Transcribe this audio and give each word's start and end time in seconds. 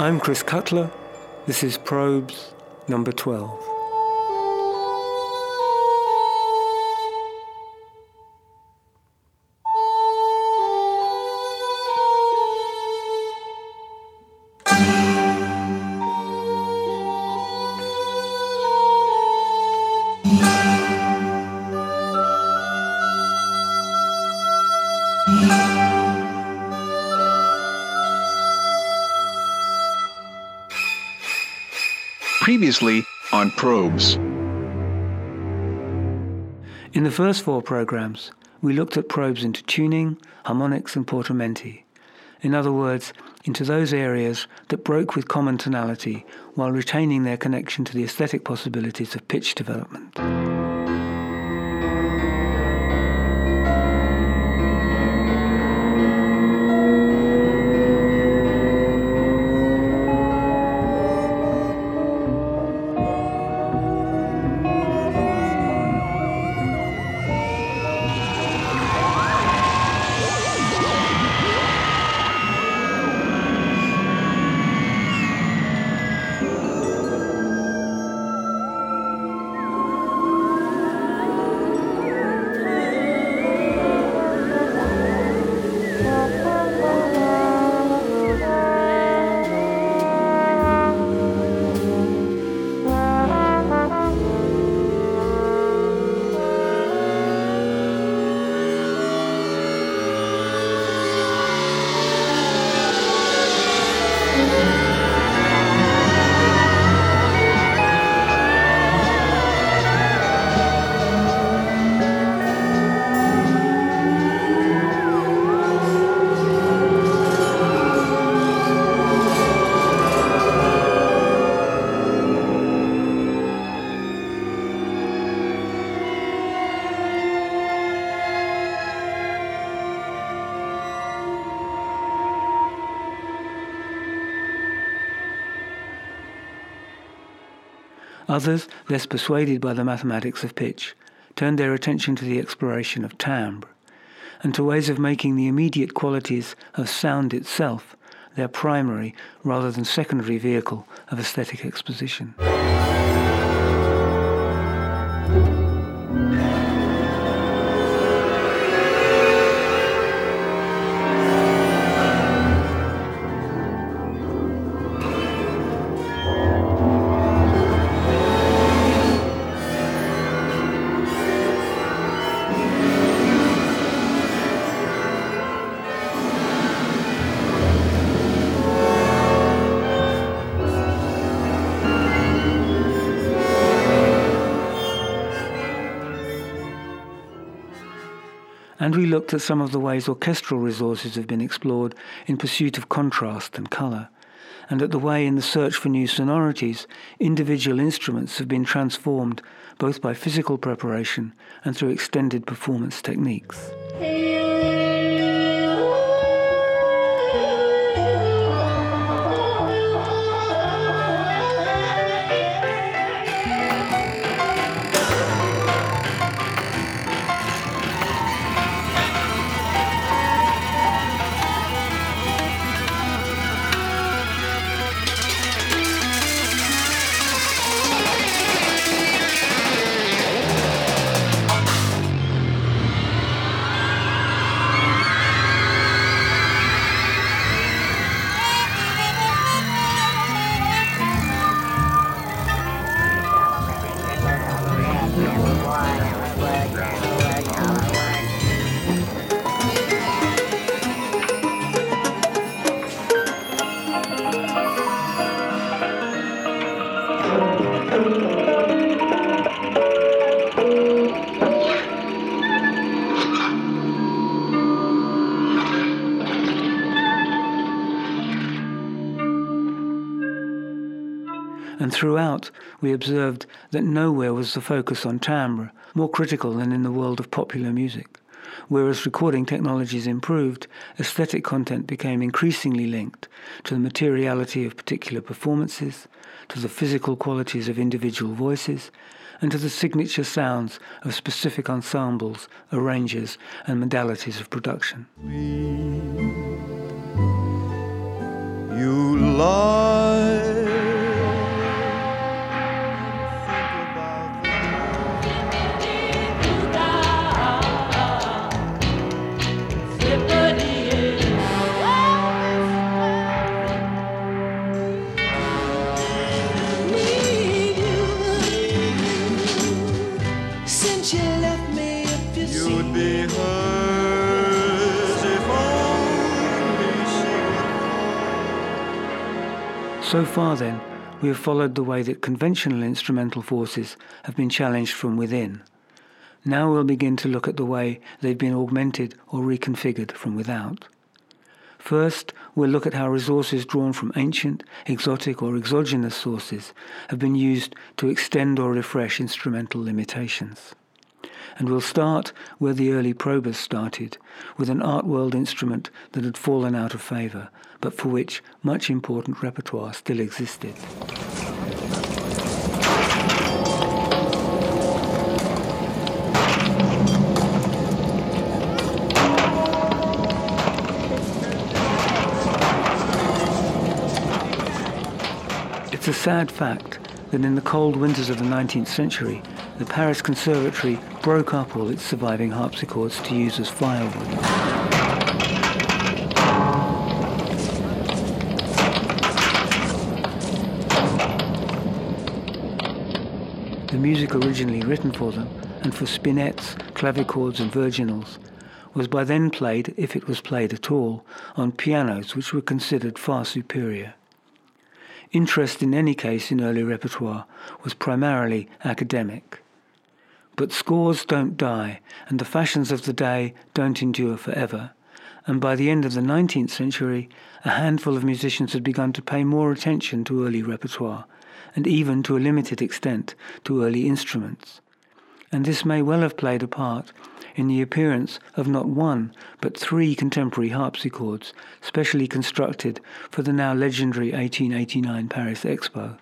I'm 0.00 0.18
Chris 0.18 0.42
Cutler. 0.42 0.90
This 1.46 1.62
is 1.62 1.76
Probes 1.76 2.54
number 2.88 3.12
12. 3.12 3.79
Previously 32.70 33.04
on 33.32 33.50
Probes. 33.50 34.14
In 36.92 37.02
the 37.02 37.10
first 37.10 37.42
four 37.42 37.62
programs, 37.62 38.30
we 38.62 38.74
looked 38.74 38.96
at 38.96 39.08
probes 39.08 39.42
into 39.42 39.64
tuning, 39.64 40.16
harmonics, 40.44 40.94
and 40.94 41.04
portamenti. 41.04 41.82
In 42.42 42.54
other 42.54 42.70
words, 42.70 43.12
into 43.44 43.64
those 43.64 43.92
areas 43.92 44.46
that 44.68 44.84
broke 44.84 45.16
with 45.16 45.26
common 45.26 45.58
tonality 45.58 46.24
while 46.54 46.70
retaining 46.70 47.24
their 47.24 47.36
connection 47.36 47.84
to 47.86 47.92
the 47.92 48.04
aesthetic 48.04 48.44
possibilities 48.44 49.16
of 49.16 49.26
pitch 49.26 49.56
development. 49.56 50.16
Others, 138.30 138.68
less 138.88 139.06
persuaded 139.06 139.60
by 139.60 139.72
the 139.72 139.82
mathematics 139.82 140.44
of 140.44 140.54
pitch, 140.54 140.94
turned 141.34 141.58
their 141.58 141.74
attention 141.74 142.14
to 142.14 142.24
the 142.24 142.38
exploration 142.38 143.04
of 143.04 143.18
timbre 143.18 143.66
and 144.44 144.54
to 144.54 144.62
ways 144.62 144.88
of 144.88 145.00
making 145.00 145.34
the 145.34 145.48
immediate 145.48 145.94
qualities 145.94 146.54
of 146.74 146.88
sound 146.88 147.34
itself 147.34 147.96
their 148.36 148.46
primary 148.46 149.16
rather 149.42 149.72
than 149.72 149.84
secondary 149.84 150.38
vehicle 150.38 150.86
of 151.08 151.18
aesthetic 151.18 151.66
exposition. 151.66 152.36
Looked 189.10 189.34
at 189.34 189.42
some 189.42 189.60
of 189.60 189.72
the 189.72 189.80
ways 189.80 190.08
orchestral 190.08 190.60
resources 190.60 191.16
have 191.16 191.26
been 191.26 191.40
explored 191.40 191.94
in 192.26 192.36
pursuit 192.36 192.78
of 192.78 192.88
contrast 192.88 193.58
and 193.58 193.70
colour, 193.70 194.08
and 194.70 194.80
at 194.80 194.92
the 194.92 194.98
way 194.98 195.26
in 195.26 195.34
the 195.34 195.42
search 195.42 195.74
for 195.74 195.88
new 195.88 196.06
sonorities, 196.06 196.86
individual 197.18 197.80
instruments 197.80 198.38
have 198.38 198.48
been 198.48 198.64
transformed 198.64 199.42
both 199.78 200.00
by 200.00 200.14
physical 200.14 200.56
preparation 200.56 201.32
and 201.64 201.76
through 201.76 201.90
extended 201.90 202.46
performance 202.46 203.02
techniques. 203.02 203.70
Throughout 272.40 272.80
we 272.80 272.92
observed 272.92 273.46
that 273.70 273.82
nowhere 273.82 274.32
was 274.34 274.54
the 274.54 274.60
focus 274.60 275.06
on 275.06 275.18
timbre 275.18 275.72
more 275.94 276.08
critical 276.08 276.54
than 276.54 276.72
in 276.72 276.82
the 276.82 276.90
world 276.90 277.20
of 277.20 277.30
popular 277.30 277.72
music. 277.72 278.06
Whereas 278.68 279.06
recording 279.06 279.46
technologies 279.46 280.06
improved, 280.06 280.66
aesthetic 280.98 281.44
content 281.44 281.86
became 281.86 282.22
increasingly 282.22 282.86
linked 282.86 283.28
to 283.64 283.74
the 283.74 283.80
materiality 283.80 284.64
of 284.64 284.76
particular 284.76 285.20
performances, 285.20 286.08
to 286.48 286.60
the 286.60 286.68
physical 286.68 287.16
qualities 287.16 287.68
of 287.68 287.78
individual 287.78 288.34
voices, 288.34 288.90
and 289.40 289.50
to 289.52 289.58
the 289.58 289.70
signature 289.70 290.24
sounds 290.24 290.78
of 291.02 291.14
specific 291.14 291.68
ensembles, 291.68 292.48
arrangers, 292.72 293.38
and 293.66 293.82
modalities 293.82 294.40
of 294.40 294.48
production. 294.50 295.06
You 298.78 299.18
love 299.18 299.79
So 330.10 330.24
far, 330.24 330.56
then, 330.56 330.80
we 331.22 331.28
have 331.28 331.38
followed 331.38 331.76
the 331.76 331.84
way 331.84 332.02
that 332.02 332.20
conventional 332.20 332.82
instrumental 332.82 333.42
forces 333.42 333.96
have 334.24 334.34
been 334.34 334.48
challenged 334.48 334.92
from 334.92 335.16
within. 335.16 335.62
Now 336.44 336.68
we'll 336.72 336.82
begin 336.82 337.16
to 337.18 337.28
look 337.28 337.46
at 337.46 337.56
the 337.56 337.64
way 337.64 338.00
they've 338.20 338.36
been 338.36 338.52
augmented 338.52 339.14
or 339.28 339.42
reconfigured 339.42 340.10
from 340.10 340.34
without. 340.34 340.86
First, 341.78 342.32
we'll 342.56 342.70
look 342.70 342.88
at 342.88 342.94
how 342.94 343.08
resources 343.08 343.64
drawn 343.64 343.92
from 343.92 344.12
ancient, 344.16 344.64
exotic, 344.86 345.42
or 345.44 345.56
exogenous 345.56 346.16
sources 346.16 346.74
have 347.10 347.20
been 347.20 347.36
used 347.36 347.76
to 347.98 348.08
extend 348.08 348.58
or 348.58 348.72
refresh 348.72 349.20
instrumental 349.20 349.80
limitations. 349.80 350.74
And 351.58 351.68
we'll 351.68 351.80
start 351.80 352.32
where 352.58 352.72
the 352.72 352.92
early 352.92 353.12
probers 353.12 353.56
started, 353.56 354.16
with 354.56 354.70
an 354.70 354.82
art 354.82 355.04
world 355.04 355.34
instrument 355.34 355.90
that 356.12 356.24
had 356.24 356.38
fallen 356.38 356.74
out 356.74 356.94
of 356.94 357.02
favour, 357.02 357.48
but 357.80 357.94
for 357.94 358.08
which 358.08 358.42
much 358.62 358.90
important 358.90 359.42
repertoire 359.42 359.92
still 359.92 360.20
existed. 360.20 360.74
It's 375.92 376.08
a 376.08 376.14
sad 376.14 376.50
fact 376.50 376.98
that 377.30 377.44
in 377.44 377.56
the 377.56 377.60
cold 377.60 377.94
winters 377.94 378.30
of 378.30 378.38
the 378.38 378.44
19th 378.44 378.88
century, 378.88 379.42
the 379.80 379.86
Paris 379.86 380.20
Conservatory 380.20 381.00
broke 381.22 381.54
up 381.54 381.74
all 381.74 381.88
its 381.88 382.02
surviving 382.02 382.50
harpsichords 382.50 383.18
to 383.22 383.34
use 383.34 383.58
as 383.58 383.70
firewood. 383.70 384.12
The 393.86 393.96
music 393.96 394.34
originally 394.34 394.82
written 394.82 395.12
for 395.12 395.32
them, 395.32 395.48
and 395.80 395.94
for 395.94 396.04
spinets, 396.04 396.74
clavichords, 396.92 397.58
and 397.58 397.72
virginals, 397.72 398.36
was 398.92 399.08
by 399.08 399.24
then 399.24 399.48
played, 399.48 399.94
if 399.96 400.14
it 400.14 400.28
was 400.28 400.42
played 400.42 400.74
at 400.74 400.90
all, 400.90 401.24
on 401.56 401.72
pianos 401.72 402.36
which 402.36 402.52
were 402.52 402.60
considered 402.60 403.18
far 403.18 403.46
superior. 403.46 404.12
Interest 405.32 405.82
in 405.82 405.94
any 405.94 406.14
case 406.14 406.52
in 406.52 406.60
early 406.60 406.82
repertoire 406.82 407.46
was 407.82 407.94
primarily 407.94 408.68
academic. 408.84 409.59
But 410.56 410.72
scores 410.72 411.24
don't 411.24 411.56
die, 411.56 412.00
and 412.28 412.38
the 412.38 412.44
fashions 412.44 412.92
of 412.92 413.04
the 413.04 413.12
day 413.12 413.54
don't 413.74 414.02
endure 414.02 414.36
forever. 414.36 414.92
And 415.46 415.60
by 415.60 415.74
the 415.74 415.90
end 415.90 416.04
of 416.04 416.14
the 416.14 416.20
19th 416.20 416.70
century, 416.70 417.28
a 417.64 417.70
handful 417.70 418.16
of 418.16 418.24
musicians 418.24 418.72
had 418.72 418.82
begun 418.82 419.12
to 419.14 419.22
pay 419.22 419.44
more 419.44 419.72
attention 419.72 420.24
to 420.24 420.46
early 420.46 420.62
repertoire, 420.62 421.24
and 421.74 421.86
even 421.86 422.22
to 422.24 422.36
a 422.36 422.38
limited 422.38 422.82
extent 422.82 423.34
to 423.64 423.82
early 423.82 424.06
instruments. 424.06 424.80
And 425.52 425.64
this 425.64 425.84
may 425.84 426.02
well 426.02 426.20
have 426.20 426.36
played 426.36 426.62
a 426.62 426.68
part 426.68 427.12
in 427.56 427.66
the 427.66 427.82
appearance 427.82 428.38
of 428.56 428.68
not 428.68 428.86
one, 428.86 429.34
but 429.60 429.76
three 429.76 430.14
contemporary 430.14 430.70
harpsichords, 430.70 431.52
specially 431.80 432.28
constructed 432.28 433.00
for 433.30 433.42
the 433.42 433.52
now 433.52 433.74
legendary 433.74 434.32
1889 434.32 435.28
Paris 435.28 435.64
Expo, 435.64 436.18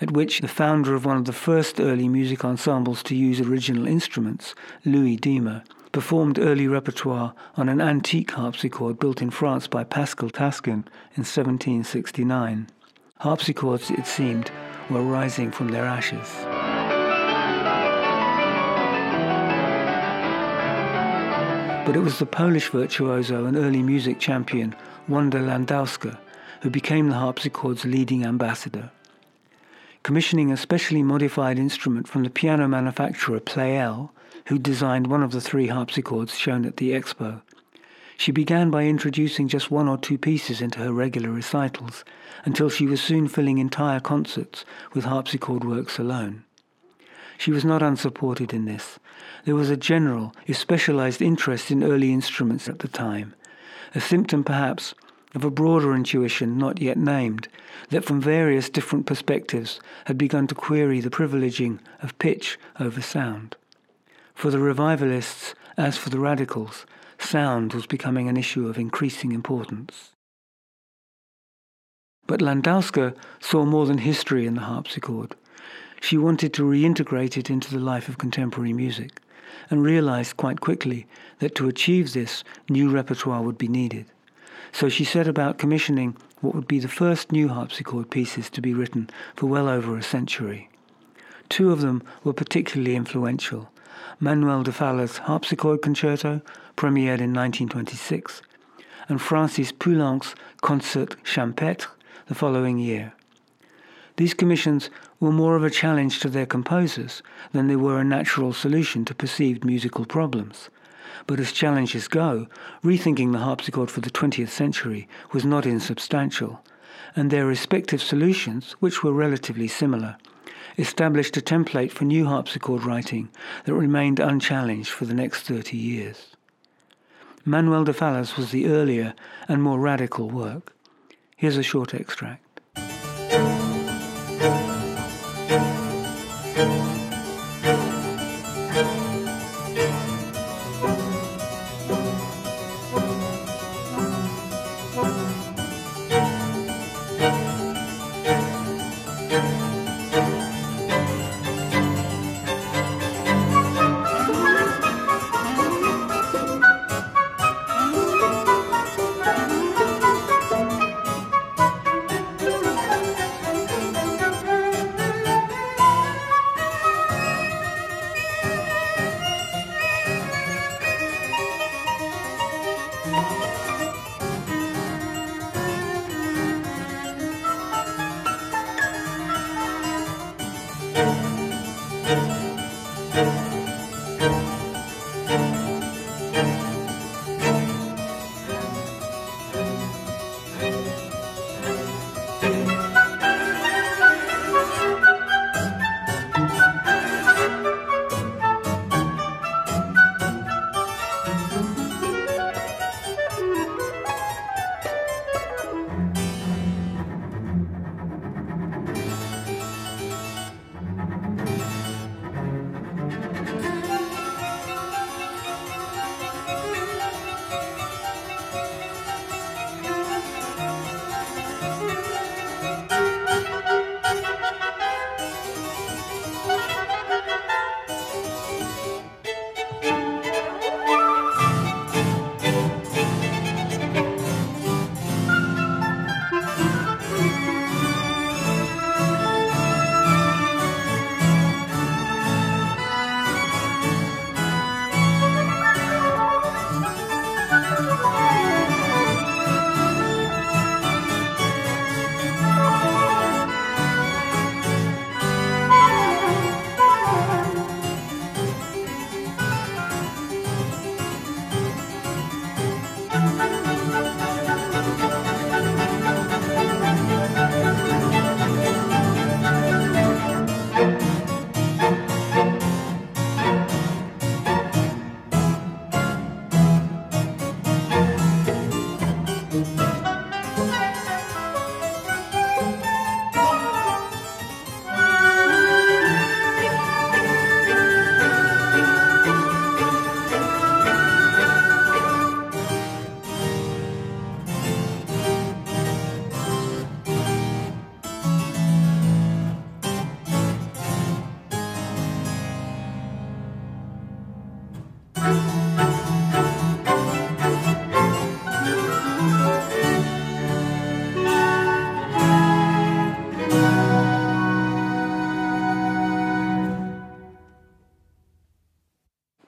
at 0.00 0.10
which 0.10 0.40
the 0.40 0.48
founder 0.48 0.94
of 0.94 1.04
one 1.04 1.16
of 1.16 1.24
the 1.24 1.32
first 1.32 1.80
early 1.80 2.08
music 2.08 2.44
ensembles 2.44 3.02
to 3.02 3.14
use 3.14 3.40
original 3.40 3.86
instruments, 3.86 4.54
Louis 4.84 5.16
Diemer, 5.16 5.62
performed 5.92 6.38
early 6.38 6.68
repertoire 6.68 7.34
on 7.56 7.68
an 7.68 7.80
antique 7.80 8.32
harpsichord 8.32 8.98
built 8.98 9.22
in 9.22 9.30
France 9.30 9.66
by 9.66 9.84
Pascal 9.84 10.30
Taskin 10.30 10.84
in 11.14 11.24
1769. 11.24 12.68
Harpsichords, 13.20 13.90
it 13.90 14.06
seemed, 14.06 14.50
were 14.90 15.02
rising 15.02 15.50
from 15.50 15.68
their 15.68 15.84
ashes. 15.84 16.28
But 21.86 21.96
it 21.96 22.00
was 22.00 22.18
the 22.18 22.26
Polish 22.26 22.68
virtuoso 22.68 23.46
and 23.46 23.56
early 23.56 23.82
music 23.82 24.18
champion 24.18 24.74
Wanda 25.08 25.38
Landowska 25.38 26.18
who 26.62 26.70
became 26.70 27.08
the 27.08 27.14
harpsichord's 27.14 27.84
leading 27.84 28.24
ambassador. 28.24 28.90
Commissioning 30.06 30.52
a 30.52 30.56
specially 30.56 31.02
modified 31.02 31.58
instrument 31.58 32.06
from 32.06 32.22
the 32.22 32.30
piano 32.30 32.68
manufacturer 32.68 33.40
Pleyel, 33.40 34.10
who 34.44 34.56
designed 34.56 35.08
one 35.08 35.20
of 35.20 35.32
the 35.32 35.40
three 35.40 35.66
harpsichords 35.66 36.38
shown 36.38 36.64
at 36.64 36.76
the 36.76 36.92
expo, 36.92 37.42
she 38.16 38.30
began 38.30 38.70
by 38.70 38.84
introducing 38.84 39.48
just 39.48 39.68
one 39.68 39.88
or 39.88 39.98
two 39.98 40.16
pieces 40.16 40.60
into 40.60 40.78
her 40.78 40.92
regular 40.92 41.30
recitals, 41.30 42.04
until 42.44 42.70
she 42.70 42.86
was 42.86 43.00
soon 43.00 43.26
filling 43.26 43.58
entire 43.58 43.98
concerts 43.98 44.64
with 44.94 45.06
harpsichord 45.06 45.64
works 45.64 45.98
alone. 45.98 46.44
She 47.36 47.50
was 47.50 47.64
not 47.64 47.82
unsupported 47.82 48.54
in 48.54 48.64
this. 48.64 49.00
There 49.44 49.56
was 49.56 49.70
a 49.70 49.76
general, 49.76 50.32
if 50.46 50.56
specialized 50.56 51.20
interest 51.20 51.72
in 51.72 51.82
early 51.82 52.12
instruments 52.12 52.68
at 52.68 52.78
the 52.78 52.86
time, 52.86 53.34
a 53.92 54.00
symptom 54.00 54.44
perhaps 54.44 54.94
of 55.36 55.44
a 55.44 55.50
broader 55.50 55.94
intuition 55.94 56.56
not 56.56 56.80
yet 56.80 56.96
named, 56.96 57.46
that 57.90 58.06
from 58.06 58.22
various 58.22 58.70
different 58.70 59.04
perspectives 59.04 59.78
had 60.06 60.16
begun 60.16 60.46
to 60.46 60.54
query 60.54 60.98
the 60.98 61.10
privileging 61.10 61.78
of 62.00 62.18
pitch 62.18 62.58
over 62.80 63.02
sound. 63.02 63.54
For 64.34 64.50
the 64.50 64.58
revivalists, 64.58 65.54
as 65.76 65.98
for 65.98 66.08
the 66.08 66.18
radicals, 66.18 66.86
sound 67.18 67.74
was 67.74 67.86
becoming 67.86 68.30
an 68.30 68.38
issue 68.38 68.66
of 68.66 68.78
increasing 68.78 69.30
importance. 69.30 70.12
But 72.26 72.40
Landowska 72.40 73.14
saw 73.38 73.66
more 73.66 73.84
than 73.84 73.98
history 73.98 74.46
in 74.46 74.54
the 74.54 74.62
harpsichord. 74.62 75.36
She 76.00 76.16
wanted 76.16 76.54
to 76.54 76.62
reintegrate 76.62 77.36
it 77.36 77.50
into 77.50 77.70
the 77.70 77.80
life 77.80 78.08
of 78.08 78.16
contemporary 78.16 78.72
music 78.72 79.20
and 79.68 79.82
realized 79.82 80.38
quite 80.38 80.62
quickly 80.62 81.06
that 81.40 81.54
to 81.56 81.68
achieve 81.68 82.14
this, 82.14 82.42
new 82.70 82.90
repertoire 82.90 83.42
would 83.42 83.58
be 83.58 83.68
needed. 83.68 84.06
So 84.76 84.90
she 84.90 85.04
set 85.04 85.26
about 85.26 85.56
commissioning 85.56 86.18
what 86.42 86.54
would 86.54 86.68
be 86.68 86.80
the 86.80 86.86
first 86.86 87.32
new 87.32 87.48
harpsichord 87.48 88.10
pieces 88.10 88.50
to 88.50 88.60
be 88.60 88.74
written 88.74 89.08
for 89.34 89.46
well 89.46 89.70
over 89.70 89.96
a 89.96 90.02
century. 90.02 90.68
Two 91.48 91.72
of 91.72 91.80
them 91.80 92.02
were 92.24 92.34
particularly 92.34 92.94
influential 92.94 93.70
Manuel 94.20 94.64
de 94.64 94.72
Falla's 94.72 95.16
harpsichord 95.16 95.80
concerto, 95.80 96.42
premiered 96.76 97.22
in 97.24 97.32
1926, 97.32 98.42
and 99.08 99.18
Francis 99.18 99.72
Poulenc's 99.72 100.34
concert 100.60 101.16
champêtre 101.24 101.86
the 102.26 102.34
following 102.34 102.76
year. 102.76 103.14
These 104.18 104.34
commissions 104.34 104.90
were 105.20 105.32
more 105.32 105.56
of 105.56 105.64
a 105.64 105.70
challenge 105.70 106.20
to 106.20 106.28
their 106.28 106.44
composers 106.44 107.22
than 107.52 107.68
they 107.68 107.76
were 107.76 107.98
a 107.98 108.04
natural 108.04 108.52
solution 108.52 109.06
to 109.06 109.14
perceived 109.14 109.64
musical 109.64 110.04
problems. 110.04 110.68
But 111.26 111.40
as 111.40 111.52
challenges 111.52 112.08
go, 112.08 112.46
rethinking 112.84 113.32
the 113.32 113.38
harpsichord 113.38 113.90
for 113.90 114.00
the 114.00 114.10
20th 114.10 114.50
century 114.50 115.08
was 115.32 115.44
not 115.44 115.66
insubstantial, 115.66 116.62
and 117.14 117.30
their 117.30 117.46
respective 117.46 118.02
solutions, 118.02 118.72
which 118.80 119.02
were 119.02 119.12
relatively 119.12 119.68
similar, 119.68 120.16
established 120.78 121.36
a 121.36 121.40
template 121.40 121.90
for 121.90 122.04
new 122.04 122.26
harpsichord 122.26 122.84
writing 122.84 123.28
that 123.64 123.74
remained 123.74 124.20
unchallenged 124.20 124.90
for 124.90 125.06
the 125.06 125.14
next 125.14 125.42
30 125.42 125.76
years. 125.76 126.36
Manuel 127.44 127.84
de 127.84 127.92
Falla's 127.92 128.36
was 128.36 128.50
the 128.50 128.66
earlier 128.66 129.14
and 129.48 129.62
more 129.62 129.78
radical 129.78 130.28
work. 130.28 130.74
Here's 131.36 131.56
a 131.56 131.62
short 131.62 131.94
extract. 131.94 132.45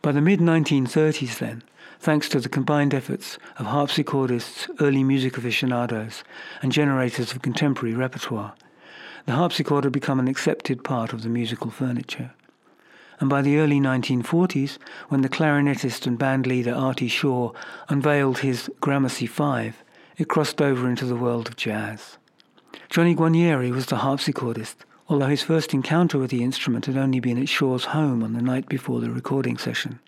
By 0.09 0.13
the 0.13 0.23
mid 0.23 0.41
1930s, 0.41 1.39
then, 1.39 1.63
thanks 2.01 2.31
to 2.31 2.41
the 2.41 2.49
combined 2.49 2.95
efforts 2.95 3.37
of 3.59 3.67
harpsichordists, 3.67 4.67
early 4.81 5.05
music 5.05 5.37
aficionados, 5.37 6.25
and 6.63 6.73
generators 6.73 7.33
of 7.33 7.43
contemporary 7.43 7.95
repertoire, 7.95 8.55
the 9.27 9.33
harpsichord 9.33 9.85
had 9.85 9.93
become 9.93 10.19
an 10.19 10.27
accepted 10.27 10.83
part 10.83 11.13
of 11.13 11.21
the 11.21 11.29
musical 11.29 11.71
furniture. 11.71 12.31
And 13.21 13.29
by 13.29 13.43
the 13.43 13.59
early 13.59 13.81
1940s, 13.81 14.79
when 15.11 15.21
the 15.21 15.29
clarinetist 15.29 16.07
and 16.07 16.19
bandleader 16.19 16.75
Artie 16.75 17.09
Shaw 17.09 17.53
unveiled 17.91 18.39
his 18.39 18.71
Gramercy 18.81 19.27
5, 19.27 19.85
it 20.17 20.29
crossed 20.31 20.63
over 20.63 20.89
into 20.89 21.05
the 21.05 21.17
world 21.17 21.49
of 21.49 21.57
jazz. 21.57 22.17
Johnny 22.89 23.15
Guarnieri 23.15 23.73
was 23.73 23.85
the 23.85 23.97
harpsichordist, 23.97 24.77
although 25.09 25.27
his 25.27 25.43
first 25.43 25.73
encounter 25.73 26.19
with 26.19 26.31
the 26.31 26.43
instrument 26.43 26.87
had 26.87 26.97
only 26.97 27.21
been 27.21 27.41
at 27.41 27.49
Shaw's 27.49 27.87
home 27.87 28.23
on 28.23 28.35
the 28.35 28.43
night 28.43 28.69
before 28.69 29.01
the 29.01 29.11
recording 29.11 29.57
session. 29.57 30.01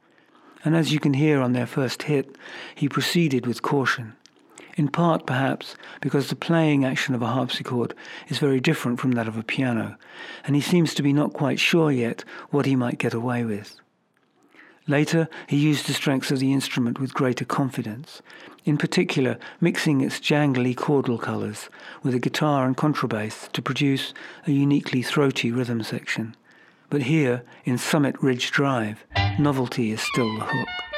And 0.65 0.77
as 0.77 0.93
you 0.93 1.01
can 1.01 1.15
hear 1.15 1.41
on 1.41 1.55
their 1.55 1.67
first 1.67 2.03
hit, 2.03 2.37
he 2.75 2.89
proceeded 2.89 3.47
with 3.47 3.63
caution. 3.63 4.15
In 4.77 4.89
part, 4.89 5.27
perhaps, 5.27 5.75
because 6.01 6.29
the 6.29 6.37
playing 6.37 6.85
action 6.85 7.15
of 7.15 7.23
a 7.23 7.27
harpsichord 7.27 7.95
is 8.29 8.39
very 8.39 8.61
different 8.61 9.01
from 9.01 9.13
that 9.13 9.27
of 9.27 9.37
a 9.37 9.43
piano, 9.43 9.97
and 10.45 10.55
he 10.55 10.63
seems 10.63 10.95
to 10.95 11.03
be 11.03 11.13
not 11.13 11.33
quite 11.33 11.59
sure 11.59 11.91
yet 11.91 12.25
what 12.51 12.67
he 12.67 12.77
might 12.77 12.99
get 12.99 13.15
away 13.15 13.45
with. 13.45 13.81
Later, 14.87 15.29
he 15.47 15.57
used 15.57 15.87
the 15.87 15.95
strengths 15.95 16.31
of 16.31 16.41
the 16.41 16.53
instrument 16.53 16.99
with 16.99 17.15
greater 17.15 17.45
confidence, 17.45 18.23
in 18.65 18.77
particular 18.77 19.39
mixing 19.61 20.01
its 20.01 20.21
jangly 20.21 20.75
chordal 20.75 21.21
colours 21.21 21.69
with 22.03 22.15
a 22.15 22.19
guitar 22.19 22.67
and 22.67 22.77
contrabass 22.77 23.51
to 23.53 23.63
produce 23.63 24.13
a 24.47 24.51
uniquely 24.51 25.03
throaty 25.03 25.51
rhythm 25.51 25.83
section. 25.83 26.35
But 26.89 27.03
here, 27.03 27.43
in 27.65 27.79
Summit 27.79 28.21
Ridge 28.21 28.51
Drive, 28.51 29.05
novelty 29.39 29.93
is 29.93 30.01
still 30.01 30.35
the 30.39 30.45
hook. 30.45 30.90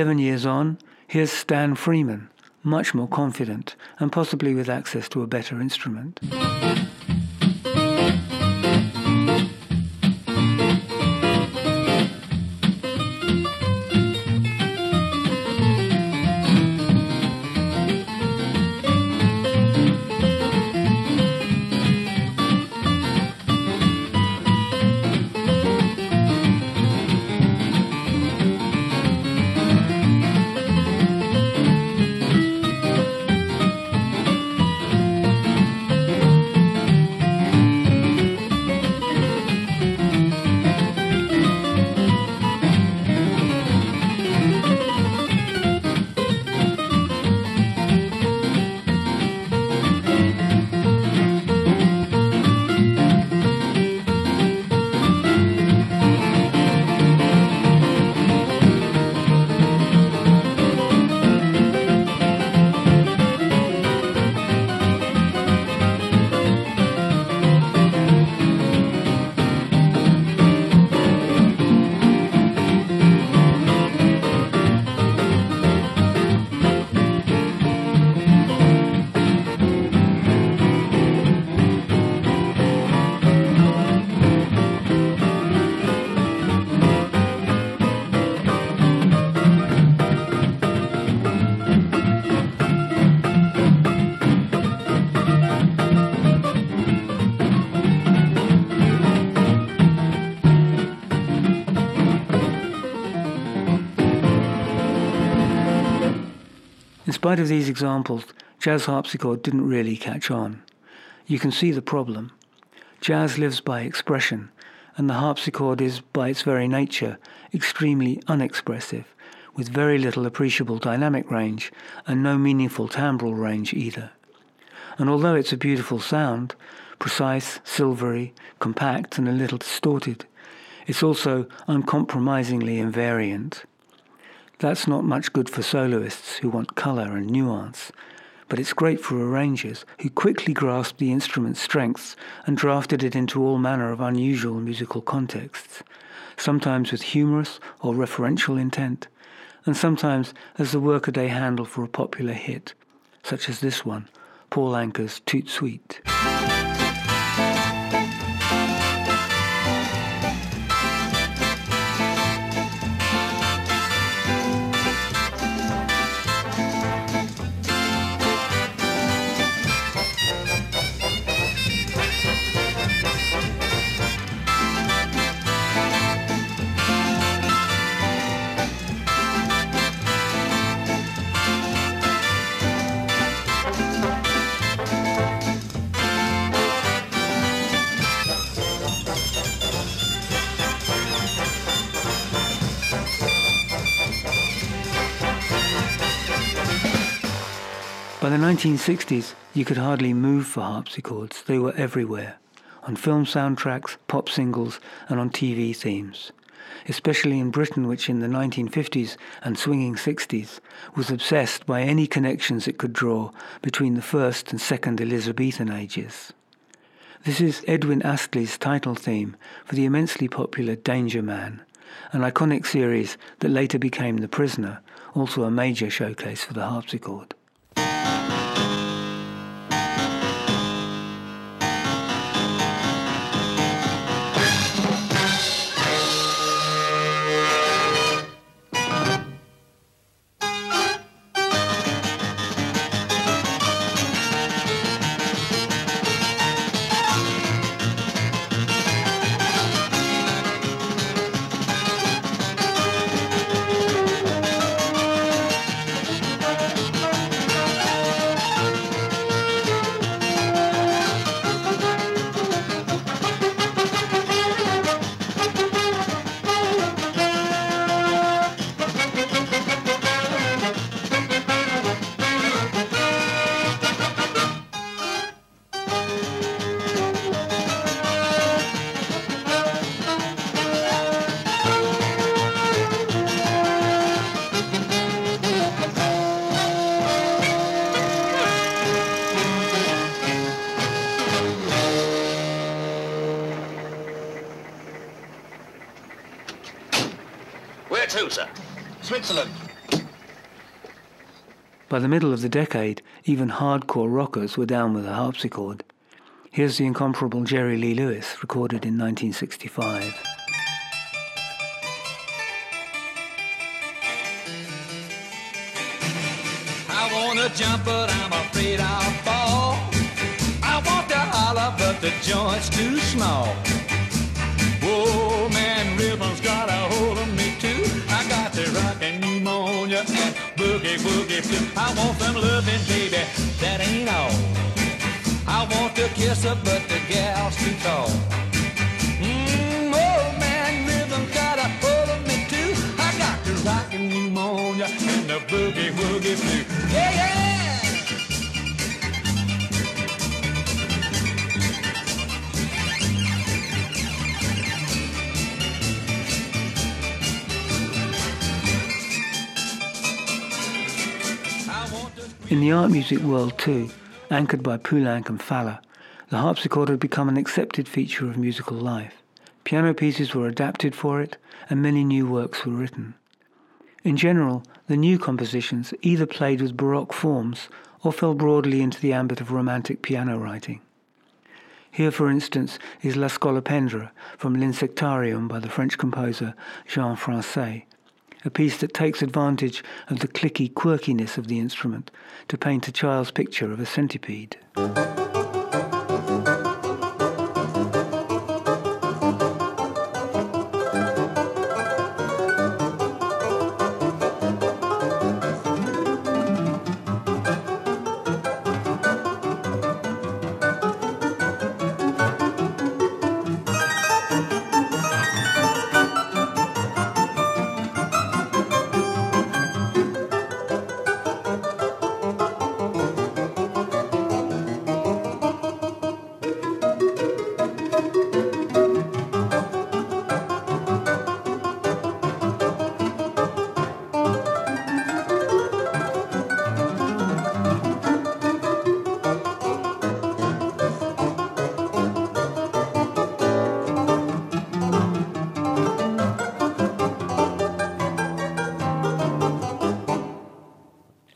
11 0.00 0.18
years 0.18 0.46
on, 0.46 0.78
here's 1.06 1.30
Stan 1.30 1.74
Freeman, 1.74 2.30
much 2.62 2.94
more 2.94 3.06
confident 3.06 3.76
and 3.98 4.10
possibly 4.10 4.54
with 4.54 4.66
access 4.66 5.10
to 5.10 5.20
a 5.20 5.26
better 5.26 5.60
instrument. 5.60 6.18
Spite 107.20 107.38
of 107.38 107.48
these 107.48 107.68
examples, 107.68 108.24
jazz 108.60 108.86
harpsichord 108.86 109.42
didn't 109.42 109.68
really 109.68 109.94
catch 109.94 110.30
on. 110.30 110.62
You 111.26 111.38
can 111.38 111.52
see 111.52 111.70
the 111.70 111.82
problem. 111.82 112.32
Jazz 113.02 113.36
lives 113.36 113.60
by 113.60 113.82
expression, 113.82 114.50
and 114.96 115.06
the 115.06 115.20
harpsichord 115.20 115.82
is, 115.82 116.00
by 116.00 116.30
its 116.30 116.40
very 116.40 116.66
nature, 116.66 117.18
extremely 117.52 118.22
unexpressive, 118.26 119.04
with 119.54 119.68
very 119.68 119.98
little 119.98 120.24
appreciable 120.24 120.78
dynamic 120.78 121.30
range 121.30 121.70
and 122.06 122.22
no 122.22 122.38
meaningful 122.38 122.88
timbral 122.88 123.38
range 123.38 123.74
either. 123.74 124.12
And 124.96 125.10
although 125.10 125.34
it's 125.34 125.52
a 125.52 125.58
beautiful 125.58 126.00
sound, 126.00 126.54
precise, 126.98 127.60
silvery, 127.64 128.32
compact, 128.60 129.18
and 129.18 129.28
a 129.28 129.32
little 129.32 129.58
distorted, 129.58 130.24
it's 130.86 131.02
also 131.02 131.46
uncompromisingly 131.68 132.78
invariant. 132.78 133.64
That's 134.60 134.86
not 134.86 135.04
much 135.04 135.32
good 135.32 135.48
for 135.48 135.62
soloists 135.62 136.36
who 136.36 136.50
want 136.50 136.74
colour 136.74 137.16
and 137.16 137.30
nuance, 137.30 137.90
but 138.50 138.58
it's 138.58 138.74
great 138.74 139.00
for 139.00 139.16
arrangers 139.16 139.86
who 140.02 140.10
quickly 140.10 140.52
grasped 140.52 140.98
the 140.98 141.12
instrument's 141.12 141.62
strengths 141.62 142.14
and 142.44 142.58
drafted 142.58 143.02
it 143.02 143.16
into 143.16 143.42
all 143.42 143.56
manner 143.56 143.90
of 143.90 144.02
unusual 144.02 144.60
musical 144.60 145.00
contexts, 145.00 145.82
sometimes 146.36 146.92
with 146.92 147.00
humorous 147.00 147.58
or 147.80 147.94
referential 147.94 148.60
intent, 148.60 149.08
and 149.64 149.78
sometimes 149.78 150.34
as 150.58 150.72
the 150.72 150.80
workaday 150.80 151.28
handle 151.28 151.64
for 151.64 151.82
a 151.82 151.88
popular 151.88 152.34
hit, 152.34 152.74
such 153.22 153.48
as 153.48 153.60
this 153.60 153.86
one, 153.86 154.10
Paul 154.50 154.72
Anka's 154.72 155.20
Toot 155.20 155.48
Sweet. 155.48 156.02
By 198.30 198.36
the 198.36 198.46
1960s, 198.46 199.34
you 199.54 199.64
could 199.64 199.78
hardly 199.78 200.14
move 200.14 200.46
for 200.46 200.60
harpsichords. 200.60 201.42
They 201.42 201.58
were 201.58 201.74
everywhere, 201.74 202.36
on 202.84 202.94
film 202.94 203.24
soundtracks, 203.24 203.96
pop 204.06 204.28
singles, 204.28 204.78
and 205.08 205.18
on 205.18 205.30
TV 205.30 205.74
themes. 205.74 206.30
Especially 206.88 207.40
in 207.40 207.50
Britain, 207.50 207.88
which 207.88 208.08
in 208.08 208.20
the 208.20 208.28
1950s 208.28 209.16
and 209.42 209.58
swinging 209.58 209.96
60s 209.96 210.60
was 210.94 211.10
obsessed 211.10 211.66
by 211.66 211.82
any 211.82 212.06
connections 212.06 212.68
it 212.68 212.78
could 212.78 212.92
draw 212.92 213.32
between 213.62 213.94
the 213.94 214.00
first 214.00 214.52
and 214.52 214.60
second 214.60 215.00
Elizabethan 215.00 215.68
ages. 215.68 216.32
This 217.24 217.40
is 217.40 217.64
Edwin 217.66 218.00
Astley's 218.02 218.56
title 218.56 218.94
theme 218.94 219.34
for 219.64 219.74
the 219.74 219.86
immensely 219.86 220.28
popular 220.28 220.76
Danger 220.76 221.20
Man, 221.20 221.62
an 222.12 222.20
iconic 222.20 222.64
series 222.64 223.18
that 223.40 223.48
later 223.48 223.80
became 223.80 224.18
The 224.18 224.28
Prisoner, 224.28 224.82
also 225.14 225.42
a 225.42 225.50
major 225.50 225.90
showcase 225.90 226.44
for 226.44 226.52
the 226.52 226.66
harpsichord. 226.66 227.34
Switzerland. 299.22 299.50
By 301.88 301.98
the 301.98 302.08
middle 302.08 302.32
of 302.32 302.40
the 302.40 302.48
decade, 302.48 303.02
even 303.24 303.50
hardcore 303.50 304.12
rockers 304.12 304.56
were 304.56 304.66
down 304.66 304.94
with 304.94 305.04
the 305.04 305.12
harpsichord. 305.12 305.84
Here's 306.50 306.78
the 306.78 306.86
incomparable 306.86 307.44
Jerry 307.44 307.76
Lee 307.76 307.94
Lewis, 307.94 308.36
recorded 308.40 308.86
in 308.86 308.96
1965. 308.96 310.14
I 316.88 317.12
wanna 317.12 317.48
jump, 317.50 317.84
but 317.84 318.10
I'm 318.10 318.32
afraid 318.32 318.80
I'll 318.80 319.10
fall. 319.22 319.78
I 320.62 320.82
want 320.86 321.08
to 321.10 321.18
holler, 321.18 321.74
but 321.76 322.00
the 322.00 322.12
joint's 322.22 322.70
too 322.70 322.96
small. 322.98 323.54
Whoa, 324.82 325.48
man, 325.50 325.98
rhythm's 325.98 326.40
got 326.40 326.68
a 326.68 326.94
hold 326.94 327.18
of 327.18 327.28
me 327.36 327.54
too. 327.60 327.69
The 328.52 328.66
rockin' 328.74 329.20
pneumonia 329.20 330.00
and 330.00 330.34
boogie 330.56 330.98
woogie 330.98 331.40
flu. 331.40 331.58
I 331.76 331.94
want 331.94 332.18
some 332.18 332.34
loving, 332.34 332.80
baby, 332.88 333.22
that 333.60 333.80
ain't 333.80 334.08
all. 334.08 334.34
I 335.46 335.66
want 335.70 335.94
to 335.96 336.08
kiss 336.08 336.42
her, 336.42 336.56
but 336.64 336.82
the 336.88 337.00
gal's 337.08 337.56
too 337.56 337.74
tall. 337.84 338.08
Mm, 339.22 339.92
oh 339.94 340.38
man, 340.40 340.86
rhythm's 340.86 341.32
got 341.32 341.58
a 341.58 341.68
hold 341.80 342.08
of 342.10 342.26
me 342.26 342.44
too. 342.48 342.74
I 342.98 343.16
got 343.18 343.44
the 343.44 343.52
rockin' 343.64 344.08
pneumonia 344.08 344.86
and 344.86 345.30
the 345.30 345.38
boogie 345.46 345.92
woogie 345.92 346.34
flu. 346.34 346.92
Yeah, 346.92 347.14
yeah. 347.14 347.49
In 362.50 362.58
the 362.58 362.72
art 362.72 362.90
music 362.90 363.20
world, 363.20 363.56
too, 363.58 363.90
anchored 364.28 364.64
by 364.64 364.76
Poulenc 364.76 365.28
and 365.28 365.40
Falla, 365.40 365.80
the 366.30 366.38
harpsichord 366.38 366.88
had 366.88 366.98
become 366.98 367.28
an 367.28 367.36
accepted 367.36 367.86
feature 367.86 368.28
of 368.28 368.36
musical 368.36 368.76
life. 368.76 369.22
Piano 369.62 369.94
pieces 369.94 370.34
were 370.34 370.48
adapted 370.48 370.96
for 370.96 371.20
it, 371.20 371.36
and 371.68 371.80
many 371.80 372.02
new 372.02 372.26
works 372.26 372.66
were 372.66 372.72
written. 372.72 373.14
In 374.02 374.16
general, 374.16 374.64
the 374.88 374.96
new 374.96 375.16
compositions 375.16 375.94
either 376.02 376.26
played 376.26 376.60
with 376.60 376.76
Baroque 376.76 377.12
forms 377.12 377.68
or 378.02 378.12
fell 378.12 378.34
broadly 378.34 378.80
into 378.82 379.00
the 379.00 379.12
ambit 379.12 379.40
of 379.40 379.52
Romantic 379.52 380.02
piano 380.02 380.36
writing. 380.36 380.80
Here, 381.88 382.10
for 382.10 382.28
instance, 382.28 382.80
is 383.00 383.14
La 383.14 383.28
Scolopendra 383.28 384.10
from 384.36 384.58
L'Insectarium 384.58 385.46
by 385.46 385.60
the 385.60 385.68
French 385.68 385.98
composer 385.98 386.54
Jean 386.88 387.16
Françaix, 387.16 387.84
a 388.44 388.50
piece 388.50 388.78
that 388.78 388.94
takes 388.94 389.22
advantage 389.22 389.82
of 390.08 390.20
the 390.20 390.28
clicky 390.28 390.72
quirkiness 390.72 391.38
of 391.38 391.48
the 391.48 391.58
instrument 391.58 392.10
to 392.48 392.58
paint 392.58 392.88
a 392.88 392.92
child's 392.92 393.30
picture 393.30 393.70
of 393.70 393.80
a 393.80 393.86
centipede. 393.86 394.56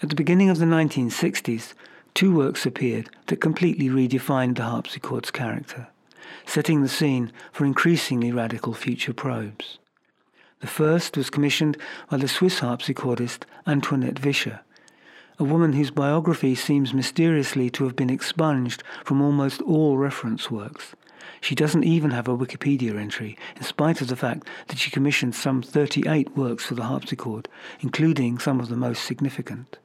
The 0.00 0.14
beginning 0.14 0.50
of 0.50 0.58
the 0.58 0.64
1960s, 0.64 1.74
two 2.14 2.34
works 2.34 2.66
appeared 2.66 3.08
that 3.26 3.40
completely 3.40 3.88
redefined 3.88 4.56
the 4.56 4.62
harpsichord's 4.62 5.30
character, 5.30 5.88
setting 6.46 6.82
the 6.82 6.88
scene 6.88 7.32
for 7.52 7.64
increasingly 7.64 8.32
radical 8.32 8.74
future 8.74 9.12
probes. 9.12 9.78
The 10.60 10.66
first 10.66 11.16
was 11.16 11.30
commissioned 11.30 11.76
by 12.10 12.16
the 12.16 12.28
Swiss 12.28 12.60
harpsichordist 12.60 13.44
Antoinette 13.66 14.18
Vischer, 14.18 14.60
a 15.38 15.44
woman 15.44 15.72
whose 15.72 15.90
biography 15.90 16.54
seems 16.54 16.94
mysteriously 16.94 17.68
to 17.70 17.84
have 17.84 17.96
been 17.96 18.10
expunged 18.10 18.82
from 19.04 19.20
almost 19.20 19.60
all 19.62 19.98
reference 19.98 20.50
works. 20.50 20.94
She 21.40 21.54
doesn't 21.54 21.84
even 21.84 22.12
have 22.12 22.28
a 22.28 22.36
Wikipedia 22.36 22.96
entry, 22.96 23.36
in 23.56 23.62
spite 23.62 24.00
of 24.00 24.08
the 24.08 24.16
fact 24.16 24.48
that 24.68 24.78
she 24.78 24.90
commissioned 24.90 25.34
some 25.34 25.60
38 25.60 26.36
works 26.36 26.64
for 26.64 26.74
the 26.74 26.84
harpsichord, 26.84 27.48
including 27.80 28.38
some 28.38 28.60
of 28.60 28.68
the 28.68 28.76
most 28.76 29.04
significant. 29.04 29.78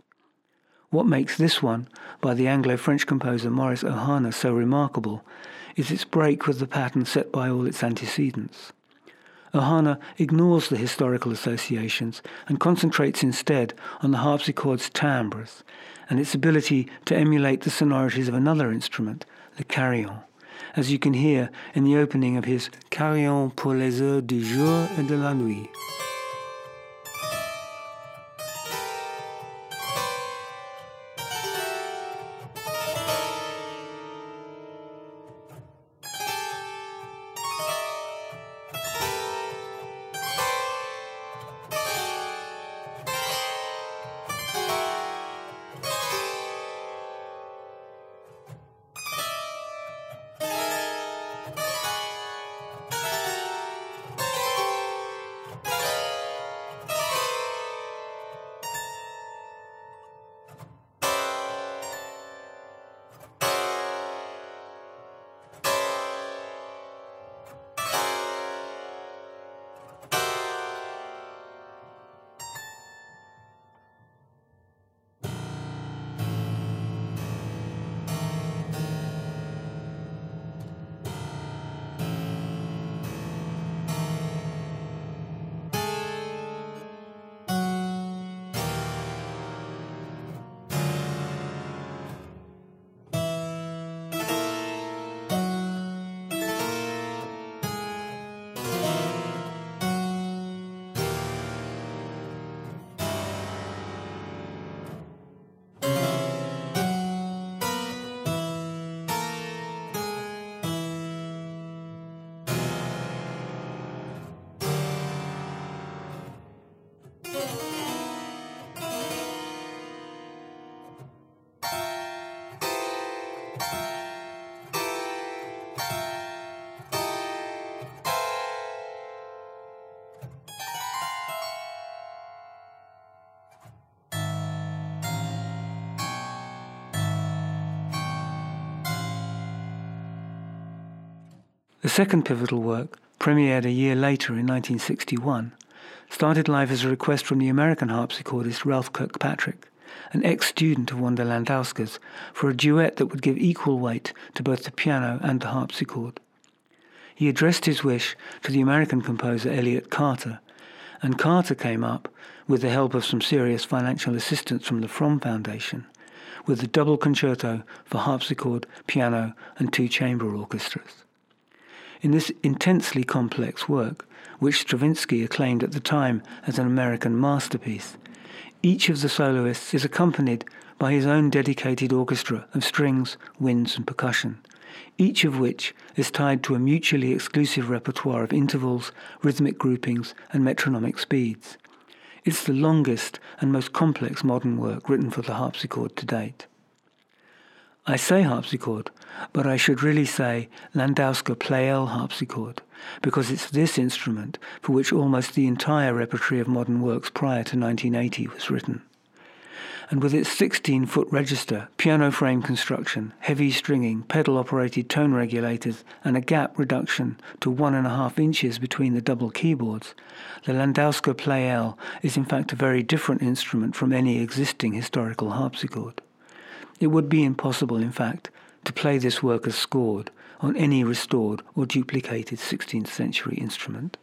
What 0.91 1.05
makes 1.05 1.37
this 1.37 1.61
one, 1.61 1.87
by 2.19 2.33
the 2.33 2.47
Anglo-French 2.47 3.05
composer 3.05 3.51
Maurice 3.51 3.83
Ohana, 3.83 4.33
so 4.33 4.53
remarkable 4.53 5.23
is 5.75 5.91
its 5.91 6.03
break 6.03 6.47
with 6.47 6.57
the 6.57 6.65
pattern 6.65 7.05
set 7.05 7.31
by 7.31 7.47
all 7.47 7.67
its 7.67 7.83
antecedents. 7.83 8.73
Ohana 9.53 9.99
ignores 10.17 10.69
the 10.69 10.77
historical 10.77 11.31
associations 11.31 12.23
and 12.47 12.59
concentrates 12.59 13.21
instead 13.21 13.75
on 14.01 14.09
the 14.09 14.19
harpsichord's 14.19 14.89
timbres 14.89 15.63
and 16.09 16.19
its 16.19 16.33
ability 16.33 16.87
to 17.05 17.15
emulate 17.15 17.61
the 17.61 17.69
sonorities 17.69 18.27
of 18.27 18.33
another 18.33 18.71
instrument, 18.71 19.25
the 19.57 19.63
carillon, 19.63 20.21
as 20.75 20.91
you 20.91 20.97
can 20.97 21.13
hear 21.13 21.51
in 21.75 21.83
the 21.83 21.97
opening 21.97 22.35
of 22.35 22.45
his 22.45 22.71
Carillon 22.89 23.51
pour 23.51 23.75
les 23.75 24.01
heures 24.01 24.21
du 24.21 24.43
jour 24.43 24.87
et 24.97 25.07
de 25.07 25.15
la 25.15 25.33
nuit. 25.33 25.69
Second 141.99 142.23
pivotal 142.23 142.61
work, 142.61 142.97
premiered 143.19 143.65
a 143.65 143.69
year 143.69 143.93
later 143.93 144.31
in 144.31 144.47
1961, 144.47 145.51
started 146.09 146.47
life 146.47 146.71
as 146.71 146.85
a 146.85 146.87
request 146.87 147.25
from 147.25 147.39
the 147.39 147.49
American 147.49 147.89
harpsichordist 147.89 148.63
Ralph 148.63 148.93
Kirkpatrick, 148.93 149.67
an 150.13 150.23
ex-student 150.23 150.91
of 150.91 150.99
Wanda 151.01 151.25
Landowska's, 151.25 151.99
for 152.31 152.49
a 152.49 152.55
duet 152.55 152.95
that 152.95 153.07
would 153.07 153.21
give 153.21 153.37
equal 153.37 153.79
weight 153.79 154.13
to 154.35 154.41
both 154.41 154.63
the 154.63 154.71
piano 154.71 155.19
and 155.21 155.41
the 155.41 155.47
harpsichord. 155.47 156.21
He 157.13 157.27
addressed 157.27 157.65
his 157.65 157.83
wish 157.83 158.15
to 158.43 158.51
the 158.53 158.61
American 158.61 159.01
composer 159.01 159.51
Elliott 159.51 159.89
Carter, 159.89 160.39
and 161.01 161.19
Carter 161.19 161.53
came 161.53 161.83
up, 161.83 162.07
with 162.47 162.61
the 162.61 162.69
help 162.69 162.93
of 162.93 163.03
some 163.03 163.19
serious 163.19 163.65
financial 163.65 164.15
assistance 164.15 164.65
from 164.65 164.79
the 164.79 164.87
Fromm 164.87 165.19
Foundation, 165.19 165.85
with 166.45 166.61
the 166.61 166.67
double 166.67 166.95
concerto 166.95 167.61
for 167.83 167.97
harpsichord, 167.97 168.65
piano, 168.87 169.33
and 169.57 169.73
two 169.73 169.89
chamber 169.89 170.33
orchestras. 170.33 171.03
In 172.01 172.11
this 172.11 172.31
intensely 172.43 173.03
complex 173.03 173.67
work, 173.67 174.07
which 174.39 174.61
Stravinsky 174.61 175.21
acclaimed 175.23 175.63
at 175.63 175.73
the 175.73 175.81
time 175.81 176.23
as 176.47 176.57
an 176.57 176.65
American 176.65 177.19
masterpiece, 177.19 177.97
each 178.63 178.87
of 178.87 179.01
the 179.01 179.09
soloists 179.09 179.73
is 179.73 179.83
accompanied 179.83 180.45
by 180.77 180.93
his 180.93 181.05
own 181.05 181.29
dedicated 181.29 181.91
orchestra 181.91 182.47
of 182.53 182.63
strings, 182.63 183.17
winds, 183.37 183.75
and 183.75 183.85
percussion, 183.85 184.39
each 184.97 185.25
of 185.25 185.39
which 185.39 185.75
is 185.97 186.09
tied 186.09 186.41
to 186.43 186.55
a 186.55 186.59
mutually 186.59 187.11
exclusive 187.11 187.69
repertoire 187.69 188.23
of 188.23 188.31
intervals, 188.31 188.93
rhythmic 189.21 189.57
groupings, 189.57 190.13
and 190.31 190.41
metronomic 190.41 190.99
speeds. 190.99 191.57
It's 192.23 192.45
the 192.45 192.53
longest 192.53 193.19
and 193.41 193.51
most 193.51 193.73
complex 193.73 194.23
modern 194.23 194.57
work 194.57 194.87
written 194.87 195.09
for 195.09 195.21
the 195.21 195.33
harpsichord 195.33 195.97
to 195.97 196.05
date. 196.05 196.47
I 197.85 197.97
say 197.97 198.21
harpsichord, 198.21 198.89
but 199.33 199.45
I 199.47 199.57
should 199.57 199.83
really 199.83 200.05
say 200.05 200.49
Landowska 200.73 201.35
Pleyel 201.35 201.87
harpsichord, 201.87 202.61
because 203.01 203.31
it's 203.31 203.49
this 203.49 203.77
instrument 203.77 204.37
for 204.61 204.73
which 204.73 204.93
almost 204.93 205.33
the 205.33 205.47
entire 205.47 205.93
repertory 205.93 206.39
of 206.39 206.47
modern 206.47 206.81
works 206.81 207.09
prior 207.09 207.43
to 207.43 207.57
1980 207.57 208.27
was 208.27 208.49
written. 208.49 208.81
And 209.91 210.03
with 210.03 210.13
its 210.13 210.31
16 210.31 210.85
foot 210.85 211.07
register, 211.09 211.67
piano 211.77 212.11
frame 212.11 212.43
construction, 212.43 213.11
heavy 213.19 213.49
stringing, 213.49 214.03
pedal 214.03 214.37
operated 214.37 214.87
tone 214.87 215.15
regulators, 215.15 215.83
and 216.03 216.15
a 216.15 216.21
gap 216.21 216.59
reduction 216.59 217.19
to 217.39 217.49
one 217.49 217.73
and 217.73 217.87
a 217.87 217.89
half 217.89 218.19
inches 218.19 218.59
between 218.59 218.93
the 218.93 219.01
double 219.01 219.31
keyboards, 219.31 219.95
the 220.45 220.53
Landowska 220.53 221.15
Pleyel 221.15 221.75
is 222.03 222.17
in 222.17 222.25
fact 222.25 222.53
a 222.53 222.55
very 222.55 222.83
different 222.83 223.23
instrument 223.23 223.75
from 223.75 223.91
any 223.91 224.21
existing 224.21 224.73
historical 224.73 225.31
harpsichord. 225.31 226.01
It 226.79 226.87
would 226.87 227.09
be 227.09 227.23
impossible, 227.23 227.77
in 227.77 227.91
fact, 227.91 228.29
to 228.65 228.73
play 228.73 228.97
this 228.97 229.21
work 229.23 229.47
as 229.47 229.55
scored 229.55 230.11
on 230.41 230.55
any 230.55 230.83
restored 230.83 231.41
or 231.55 231.65
duplicated 231.65 232.39
16th 232.39 232.87
century 232.87 233.37
instrument. 233.37 233.97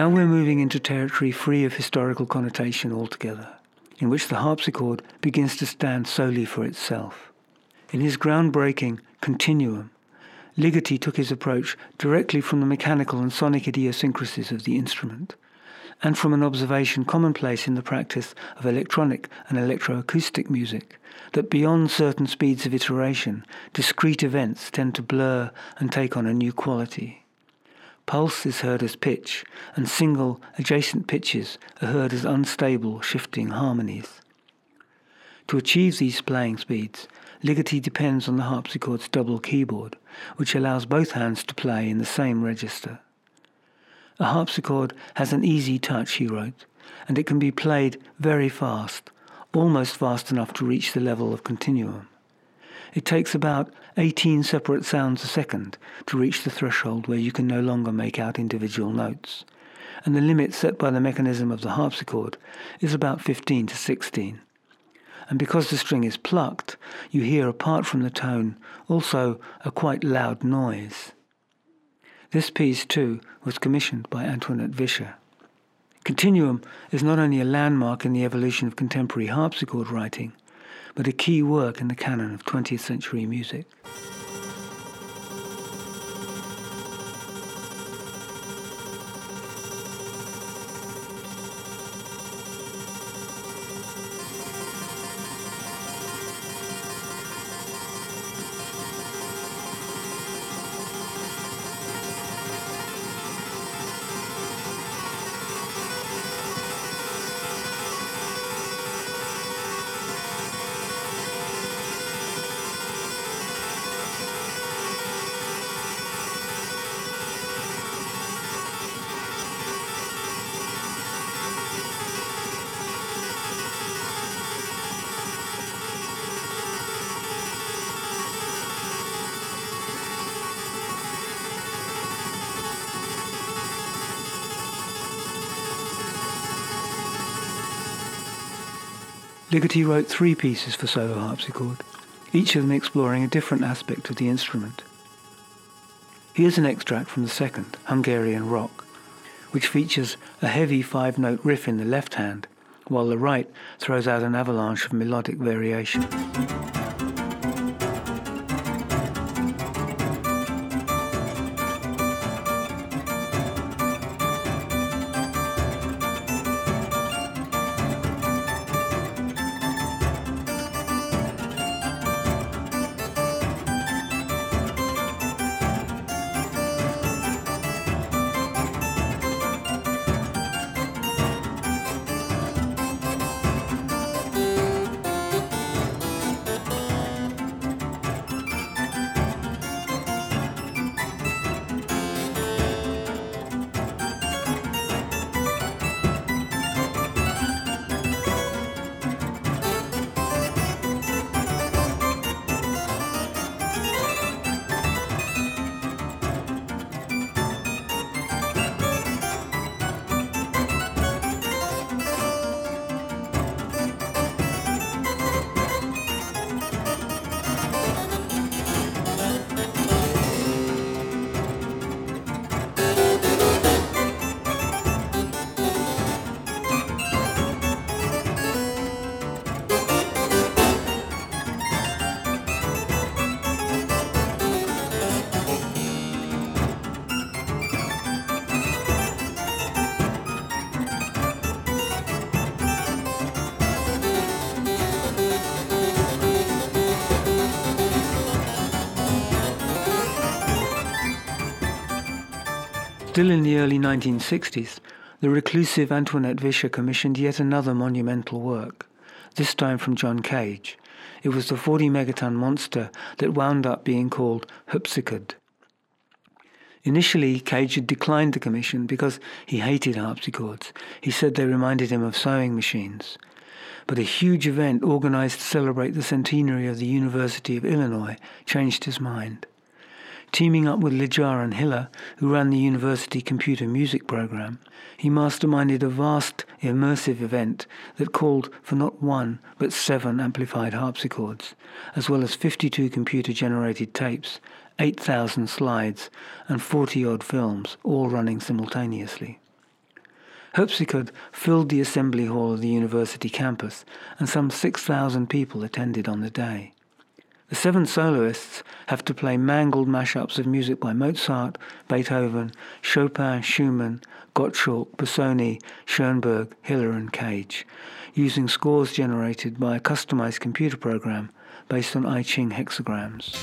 Now 0.00 0.08
we're 0.08 0.24
moving 0.24 0.60
into 0.60 0.80
territory 0.80 1.30
free 1.30 1.62
of 1.66 1.74
historical 1.74 2.24
connotation 2.24 2.90
altogether, 2.90 3.48
in 3.98 4.08
which 4.08 4.28
the 4.28 4.36
harpsichord 4.36 5.02
begins 5.20 5.58
to 5.58 5.66
stand 5.66 6.06
solely 6.08 6.46
for 6.46 6.64
itself. 6.64 7.30
In 7.92 8.00
his 8.00 8.16
groundbreaking 8.16 9.00
Continuum, 9.20 9.90
Ligeti 10.56 10.98
took 10.98 11.18
his 11.18 11.30
approach 11.30 11.76
directly 11.98 12.40
from 12.40 12.60
the 12.60 12.66
mechanical 12.66 13.18
and 13.18 13.30
sonic 13.30 13.68
idiosyncrasies 13.68 14.50
of 14.50 14.64
the 14.64 14.78
instrument, 14.78 15.34
and 16.02 16.16
from 16.16 16.32
an 16.32 16.42
observation 16.42 17.04
commonplace 17.04 17.68
in 17.68 17.74
the 17.74 17.82
practice 17.82 18.34
of 18.56 18.64
electronic 18.64 19.28
and 19.50 19.58
electroacoustic 19.58 20.48
music, 20.48 20.98
that 21.34 21.50
beyond 21.50 21.90
certain 21.90 22.26
speeds 22.26 22.64
of 22.64 22.72
iteration, 22.72 23.44
discrete 23.74 24.22
events 24.22 24.70
tend 24.70 24.94
to 24.94 25.02
blur 25.02 25.50
and 25.76 25.92
take 25.92 26.16
on 26.16 26.24
a 26.24 26.32
new 26.32 26.54
quality. 26.54 27.20
Pulse 28.10 28.44
is 28.44 28.62
heard 28.62 28.82
as 28.82 28.96
pitch, 28.96 29.44
and 29.76 29.88
single 29.88 30.40
adjacent 30.58 31.06
pitches 31.06 31.58
are 31.80 31.86
heard 31.86 32.12
as 32.12 32.24
unstable, 32.24 33.00
shifting 33.00 33.50
harmonies. 33.50 34.20
To 35.46 35.56
achieve 35.56 35.98
these 35.98 36.20
playing 36.20 36.58
speeds, 36.58 37.06
Ligeti 37.44 37.80
depends 37.80 38.26
on 38.26 38.36
the 38.36 38.42
harpsichord's 38.42 39.06
double 39.06 39.38
keyboard, 39.38 39.96
which 40.38 40.56
allows 40.56 40.86
both 40.86 41.12
hands 41.12 41.44
to 41.44 41.54
play 41.54 41.88
in 41.88 41.98
the 41.98 42.04
same 42.04 42.42
register. 42.42 42.98
A 44.18 44.24
harpsichord 44.24 44.92
has 45.14 45.32
an 45.32 45.44
easy 45.44 45.78
touch, 45.78 46.14
he 46.14 46.26
wrote, 46.26 46.64
and 47.06 47.16
it 47.16 47.26
can 47.26 47.38
be 47.38 47.52
played 47.52 48.02
very 48.18 48.48
fast, 48.48 49.12
almost 49.54 49.96
fast 49.96 50.32
enough 50.32 50.52
to 50.54 50.66
reach 50.66 50.94
the 50.94 51.00
level 51.00 51.32
of 51.32 51.44
continuum. 51.44 52.08
It 52.94 53.04
takes 53.04 53.34
about 53.34 53.72
18 53.96 54.42
separate 54.42 54.84
sounds 54.84 55.22
a 55.22 55.26
second 55.26 55.78
to 56.06 56.18
reach 56.18 56.42
the 56.42 56.50
threshold 56.50 57.06
where 57.06 57.18
you 57.18 57.32
can 57.32 57.46
no 57.46 57.60
longer 57.60 57.92
make 57.92 58.18
out 58.18 58.38
individual 58.38 58.90
notes. 58.90 59.44
And 60.04 60.16
the 60.16 60.20
limit 60.20 60.54
set 60.54 60.78
by 60.78 60.90
the 60.90 61.00
mechanism 61.00 61.52
of 61.52 61.60
the 61.60 61.70
harpsichord 61.70 62.36
is 62.80 62.94
about 62.94 63.20
15 63.20 63.66
to 63.68 63.76
16. 63.76 64.40
And 65.28 65.38
because 65.38 65.70
the 65.70 65.78
string 65.78 66.04
is 66.04 66.16
plucked, 66.16 66.76
you 67.10 67.22
hear 67.22 67.48
apart 67.48 67.86
from 67.86 68.02
the 68.02 68.10
tone 68.10 68.56
also 68.88 69.38
a 69.64 69.70
quite 69.70 70.02
loud 70.02 70.42
noise. 70.42 71.12
This 72.32 72.50
piece, 72.50 72.84
too, 72.84 73.20
was 73.44 73.58
commissioned 73.58 74.08
by 74.10 74.24
Antoinette 74.24 74.70
Vischer. 74.70 75.14
Continuum 76.04 76.62
is 76.90 77.02
not 77.02 77.18
only 77.18 77.40
a 77.40 77.44
landmark 77.44 78.04
in 78.04 78.12
the 78.12 78.24
evolution 78.24 78.66
of 78.66 78.74
contemporary 78.74 79.26
harpsichord 79.26 79.90
writing, 79.90 80.32
but 81.00 81.08
a 81.08 81.12
key 81.12 81.42
work 81.42 81.80
in 81.80 81.88
the 81.88 81.94
canon 81.94 82.34
of 82.34 82.44
20th 82.44 82.80
century 82.80 83.24
music. 83.24 83.64
Ligeti 139.50 139.84
wrote 139.84 140.06
three 140.06 140.36
pieces 140.36 140.76
for 140.76 140.86
solo 140.86 141.18
harpsichord, 141.18 141.78
each 142.32 142.54
of 142.54 142.62
them 142.62 142.70
exploring 142.70 143.24
a 143.24 143.28
different 143.28 143.64
aspect 143.64 144.08
of 144.08 144.14
the 144.14 144.28
instrument. 144.28 144.82
Here's 146.32 146.56
an 146.56 146.66
extract 146.66 147.10
from 147.10 147.24
the 147.24 147.28
second, 147.28 147.76
Hungarian 147.86 148.48
Rock, 148.48 148.84
which 149.50 149.66
features 149.66 150.16
a 150.40 150.46
heavy 150.46 150.82
five-note 150.82 151.40
riff 151.42 151.66
in 151.66 151.78
the 151.78 151.84
left 151.84 152.14
hand, 152.14 152.46
while 152.86 153.08
the 153.08 153.18
right 153.18 153.50
throws 153.80 154.06
out 154.06 154.22
an 154.22 154.36
avalanche 154.36 154.86
of 154.86 154.92
melodic 154.92 155.34
variation. 155.34 156.06
Still 253.20 253.32
in 253.32 253.42
the 253.42 253.58
early 253.58 253.78
1960s, 253.78 254.78
the 255.20 255.28
reclusive 255.28 255.92
Antoinette 255.92 256.40
Vischer 256.40 256.70
commissioned 256.70 257.18
yet 257.18 257.38
another 257.38 257.74
monumental 257.74 258.40
work, 258.40 258.88
this 259.34 259.54
time 259.54 259.76
from 259.76 259.94
John 259.94 260.20
Cage. 260.20 260.78
It 261.22 261.28
was 261.28 261.50
the 261.50 261.58
40 261.58 261.90
megaton 261.90 262.32
monster 262.32 262.90
that 263.18 263.34
wound 263.34 263.66
up 263.66 263.84
being 263.84 264.08
called 264.08 264.46
HPSCHD. 264.70 265.32
Initially, 266.84 267.40
Cage 267.40 267.74
had 267.74 267.86
declined 267.86 268.32
the 268.32 268.40
commission 268.40 268.86
because 268.86 269.20
he 269.44 269.58
hated 269.58 269.96
harpsichords. 269.96 270.72
He 271.02 271.10
said 271.10 271.34
they 271.34 271.44
reminded 271.44 271.90
him 271.90 272.02
of 272.02 272.16
sewing 272.16 272.54
machines. 272.54 273.18
But 273.86 273.98
a 273.98 274.02
huge 274.02 274.46
event 274.46 274.82
organized 274.82 275.40
to 275.40 275.44
celebrate 275.44 275.90
the 275.90 276.02
centenary 276.02 276.66
of 276.68 276.78
the 276.78 276.86
University 276.86 277.58
of 277.58 277.66
Illinois 277.66 278.16
changed 278.46 278.84
his 278.84 278.98
mind. 278.98 279.44
Teaming 280.32 280.68
up 280.68 280.78
with 280.78 280.92
Lejaren 280.92 281.54
Hiller, 281.54 281.88
who 282.18 282.32
ran 282.32 282.50
the 282.50 282.58
university 282.58 283.20
computer 283.20 283.66
music 283.66 284.06
program, 284.06 284.60
he 284.96 285.10
masterminded 285.10 285.82
a 285.82 285.88
vast, 285.88 286.44
immersive 286.62 287.20
event 287.20 287.66
that 287.96 288.12
called 288.12 288.48
for 288.62 288.76
not 288.76 289.02
one, 289.02 289.40
but 289.58 289.72
seven 289.72 290.20
amplified 290.20 290.72
harpsichords, 290.72 291.54
as 291.96 292.08
well 292.08 292.22
as 292.22 292.34
52 292.36 292.90
computer-generated 292.90 293.92
tapes, 293.92 294.40
8,000 294.78 295.48
slides, 295.48 296.10
and 296.48 296.60
40-odd 296.60 297.24
films, 297.24 297.76
all 297.82 298.08
running 298.08 298.40
simultaneously. 298.40 299.40
Harpsichord 300.54 301.10
filled 301.32 301.70
the 301.70 301.80
assembly 301.80 302.26
hall 302.26 302.52
of 302.52 302.60
the 302.60 302.68
university 302.68 303.28
campus, 303.28 303.84
and 304.18 304.28
some 304.28 304.48
6,000 304.48 305.28
people 305.28 305.64
attended 305.64 306.08
on 306.08 306.20
the 306.20 306.30
day. 306.30 306.72
The 307.50 307.56
seven 307.56 307.84
soloists 307.84 308.62
have 308.86 309.04
to 309.06 309.12
play 309.12 309.36
mangled 309.36 309.88
mashups 309.88 310.38
of 310.38 310.46
music 310.46 310.78
by 310.78 310.92
Mozart, 310.92 311.58
Beethoven, 311.88 312.52
Chopin, 312.80 313.42
Schumann, 313.42 314.02
Gottschalk, 314.36 314.94
Busoni, 314.96 315.60
Schoenberg, 315.84 316.54
Hiller 316.62 316.92
and 316.92 317.12
Cage, 317.12 317.66
using 318.14 318.46
scores 318.46 318.92
generated 318.92 319.58
by 319.58 319.74
a 319.74 319.80
customized 319.80 320.38
computer 320.38 320.76
program 320.76 321.32
based 321.68 321.96
on 321.96 322.06
I 322.06 322.22
Ching 322.22 322.50
hexagrams. 322.50 323.34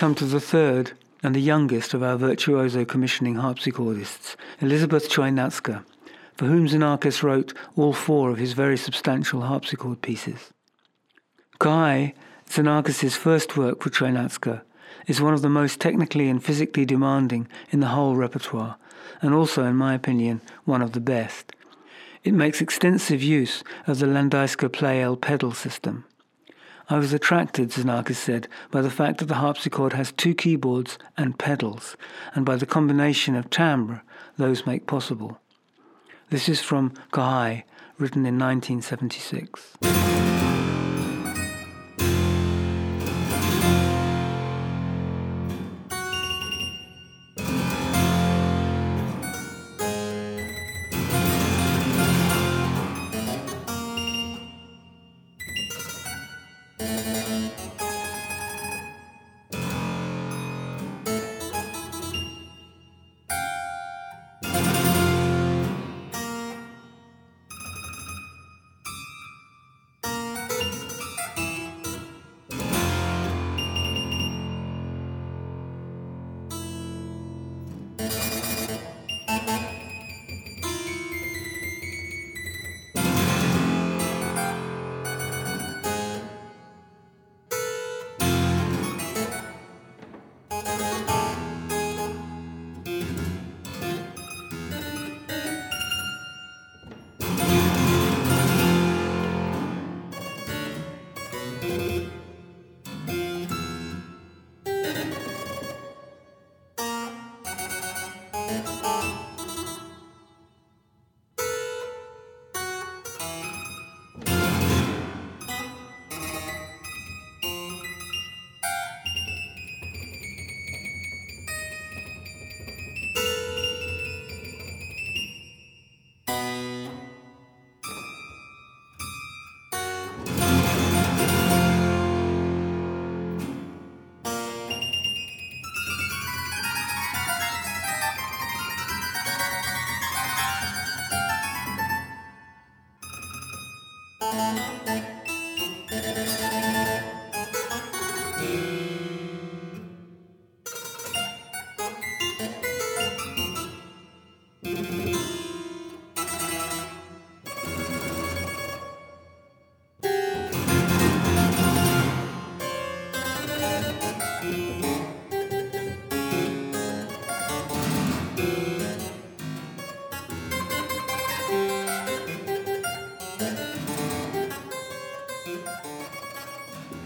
Come 0.00 0.14
to 0.14 0.24
the 0.24 0.40
third 0.40 0.92
and 1.22 1.34
the 1.34 1.42
youngest 1.42 1.92
of 1.92 2.02
our 2.02 2.16
virtuoso 2.16 2.86
commissioning 2.86 3.34
harpsichordists, 3.34 4.34
Elizabeth 4.62 5.10
Chojnacka, 5.10 5.84
for 6.32 6.46
whom 6.46 6.66
Xenakis 6.66 7.22
wrote 7.22 7.52
all 7.76 7.92
four 7.92 8.30
of 8.30 8.38
his 8.38 8.54
very 8.54 8.78
substantial 8.78 9.42
harpsichord 9.42 10.00
pieces. 10.00 10.54
Khoaï, 11.58 12.14
Xenakis' 12.48 13.14
first 13.14 13.58
work 13.58 13.82
for 13.82 13.90
Chojnacka, 13.90 14.62
is 15.06 15.20
one 15.20 15.34
of 15.34 15.42
the 15.42 15.50
most 15.50 15.82
technically 15.82 16.30
and 16.30 16.42
physically 16.42 16.86
demanding 16.86 17.46
in 17.68 17.80
the 17.80 17.88
whole 17.88 18.16
repertoire, 18.16 18.78
and 19.20 19.34
also, 19.34 19.64
in 19.64 19.76
my 19.76 19.92
opinion, 19.92 20.40
one 20.64 20.80
of 20.80 20.92
the 20.92 21.00
best. 21.00 21.52
It 22.24 22.32
makes 22.32 22.62
extensive 22.62 23.22
use 23.22 23.62
of 23.86 23.98
the 23.98 24.06
Landowska 24.06 24.70
Pleyel 24.70 25.20
pedal 25.20 25.52
system. 25.52 26.06
I 26.90 26.98
was 26.98 27.12
attracted, 27.12 27.70
Xenakis 27.70 28.16
said, 28.16 28.48
by 28.72 28.82
the 28.82 28.90
fact 28.90 29.18
that 29.18 29.26
the 29.26 29.36
harpsichord 29.36 29.92
has 29.92 30.10
two 30.10 30.34
keyboards 30.34 30.98
and 31.16 31.38
pedals, 31.38 31.96
and 32.34 32.44
by 32.44 32.56
the 32.56 32.66
combination 32.66 33.36
of 33.36 33.48
timbre 33.48 34.02
those 34.36 34.66
make 34.66 34.88
possible. 34.88 35.40
This 36.30 36.48
is 36.48 36.60
from 36.60 36.90
Khoaï, 37.12 37.62
written 37.96 38.26
in 38.26 38.40
1976. 38.40 40.49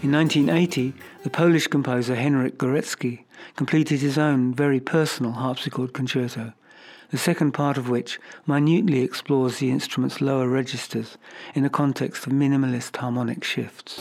In 0.05 0.11
1980, 0.11 0.93
the 1.23 1.31
Polish 1.31 1.65
composer 1.65 2.15
Henryk 2.15 2.57
Górecki 2.57 3.23
completed 3.55 4.01
his 4.01 4.19
own 4.19 4.53
very 4.53 4.79
personal 4.79 5.31
harpsichord 5.31 5.93
concerto, 5.93 6.53
the 7.09 7.17
second 7.17 7.53
part 7.53 7.75
of 7.75 7.89
which 7.89 8.19
minutely 8.45 8.99
explores 8.99 9.57
the 9.57 9.71
instrument's 9.71 10.21
lower 10.21 10.47
registers 10.47 11.17
in 11.55 11.65
a 11.65 11.71
context 11.71 12.27
of 12.27 12.33
minimalist 12.33 12.95
harmonic 12.97 13.43
shifts. 13.43 13.99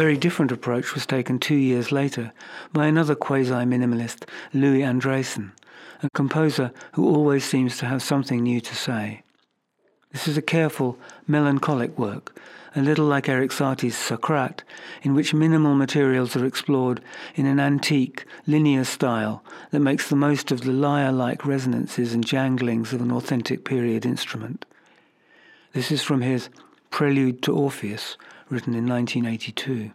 Very 0.00 0.16
different 0.16 0.50
approach 0.50 0.94
was 0.94 1.04
taken 1.04 1.38
two 1.38 1.54
years 1.54 1.92
later 1.92 2.32
by 2.72 2.86
another 2.86 3.14
quasi-minimalist, 3.14 4.26
Louis 4.54 4.80
Andriessen, 4.80 5.52
a 6.02 6.08
composer 6.14 6.72
who 6.92 7.06
always 7.06 7.44
seems 7.44 7.76
to 7.76 7.84
have 7.84 8.02
something 8.02 8.42
new 8.42 8.62
to 8.62 8.74
say. 8.74 9.22
This 10.10 10.26
is 10.26 10.38
a 10.38 10.52
careful, 10.56 10.98
melancholic 11.26 11.98
work, 11.98 12.40
a 12.74 12.80
little 12.80 13.04
like 13.04 13.28
Erik 13.28 13.52
Satie's 13.52 13.94
Socrate, 13.94 14.64
in 15.02 15.14
which 15.14 15.34
minimal 15.34 15.74
materials 15.74 16.34
are 16.34 16.46
explored 16.46 17.02
in 17.34 17.44
an 17.44 17.60
antique, 17.60 18.24
linear 18.46 18.84
style 18.84 19.44
that 19.70 19.80
makes 19.80 20.08
the 20.08 20.16
most 20.16 20.50
of 20.50 20.62
the 20.62 20.72
lyre-like 20.72 21.44
resonances 21.44 22.14
and 22.14 22.24
janglings 22.24 22.94
of 22.94 23.02
an 23.02 23.12
authentic 23.12 23.66
period 23.66 24.06
instrument. 24.06 24.64
This 25.74 25.92
is 25.92 26.02
from 26.02 26.22
his 26.22 26.48
Prelude 26.88 27.42
to 27.42 27.54
Orpheus, 27.54 28.16
written 28.50 28.74
in 28.74 28.86
1982. 28.86 29.92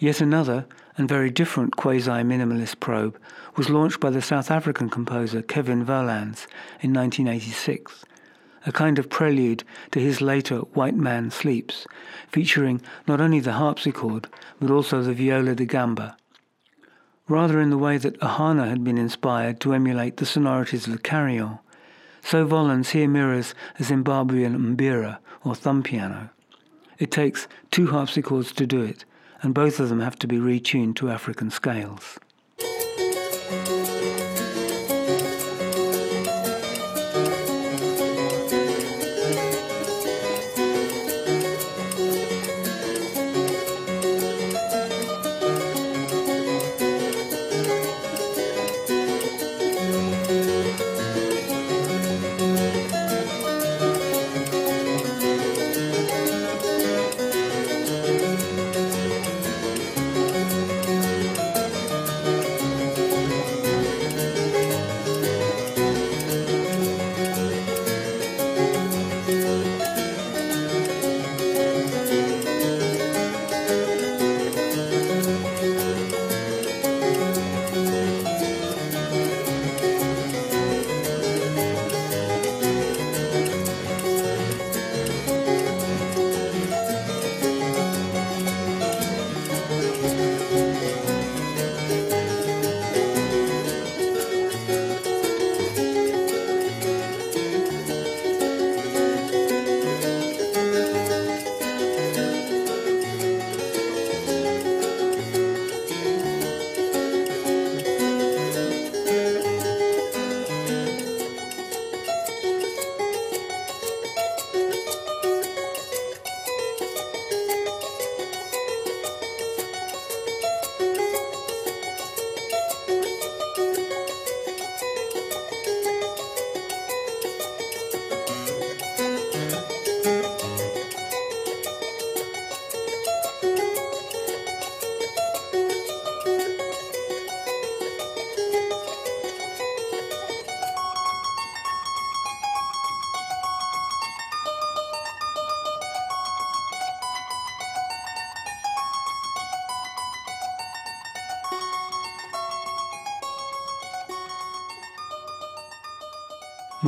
Yet 0.00 0.22
another 0.22 0.64
and 0.96 1.06
very 1.06 1.28
different 1.28 1.76
quasi-minimalist 1.76 2.80
probe 2.80 3.18
was 3.54 3.68
launched 3.68 4.00
by 4.00 4.08
the 4.08 4.22
South 4.22 4.50
African 4.50 4.88
composer 4.88 5.42
Kevin 5.42 5.84
Volans 5.84 6.46
in 6.80 6.94
1986, 6.94 8.06
a 8.64 8.72
kind 8.72 8.98
of 8.98 9.10
prelude 9.10 9.62
to 9.90 10.00
his 10.00 10.22
later 10.22 10.60
White 10.72 10.96
Man 10.96 11.30
Sleeps, 11.30 11.86
featuring 12.28 12.80
not 13.06 13.20
only 13.20 13.40
the 13.40 13.52
harpsichord 13.52 14.26
but 14.58 14.70
also 14.70 15.02
the 15.02 15.12
viola 15.12 15.54
da 15.54 15.66
gamba. 15.66 16.16
Rather 17.28 17.60
in 17.60 17.68
the 17.68 17.76
way 17.76 17.98
that 17.98 18.18
Ohana 18.20 18.70
had 18.70 18.82
been 18.82 18.96
inspired 18.96 19.60
to 19.60 19.74
emulate 19.74 20.16
the 20.16 20.24
sonorities 20.24 20.86
of 20.86 20.94
the 20.94 20.98
carillon, 20.98 21.58
so 22.22 22.46
Volans 22.46 22.92
here 22.92 23.06
mirrors 23.06 23.54
a 23.78 23.82
Zimbabwean 23.82 24.56
mbira 24.56 25.18
or 25.44 25.54
thumb 25.54 25.82
piano. 25.82 26.30
It 26.98 27.10
takes 27.10 27.46
two 27.70 27.88
harpsichords 27.88 28.52
to 28.52 28.66
do 28.66 28.80
it, 28.80 29.04
and 29.42 29.54
both 29.54 29.80
of 29.80 29.88
them 29.88 30.00
have 30.00 30.18
to 30.18 30.26
be 30.26 30.38
retuned 30.38 30.96
to 30.96 31.10
African 31.10 31.50
scales. 31.50 32.18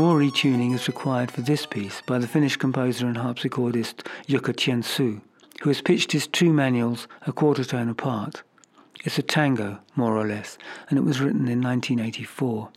More 0.03 0.19
retuning 0.19 0.75
is 0.75 0.89
required 0.89 1.31
for 1.31 1.43
this 1.43 1.65
piece 1.65 2.03
by 2.09 2.19
the 2.19 2.27
Finnish 2.27 2.57
composer 2.57 3.07
and 3.07 3.17
harpsichordist 3.17 4.05
Jukka 4.27 4.53
Tiensuu, 4.53 5.21
who 5.61 5.71
has 5.71 5.81
pitched 5.81 6.11
his 6.11 6.27
two 6.27 6.53
manuals 6.53 7.07
a 7.25 7.33
quarter 7.33 7.63
tone 7.63 7.89
apart. 7.89 8.43
It's 9.05 9.19
a 9.19 9.23
tango, 9.23 9.79
more 9.95 10.17
or 10.17 10.27
less, 10.27 10.59
and 10.91 10.99
it 10.99 11.03
was 11.03 11.21
written 11.21 11.47
in 11.47 11.63
1984. 11.63 12.71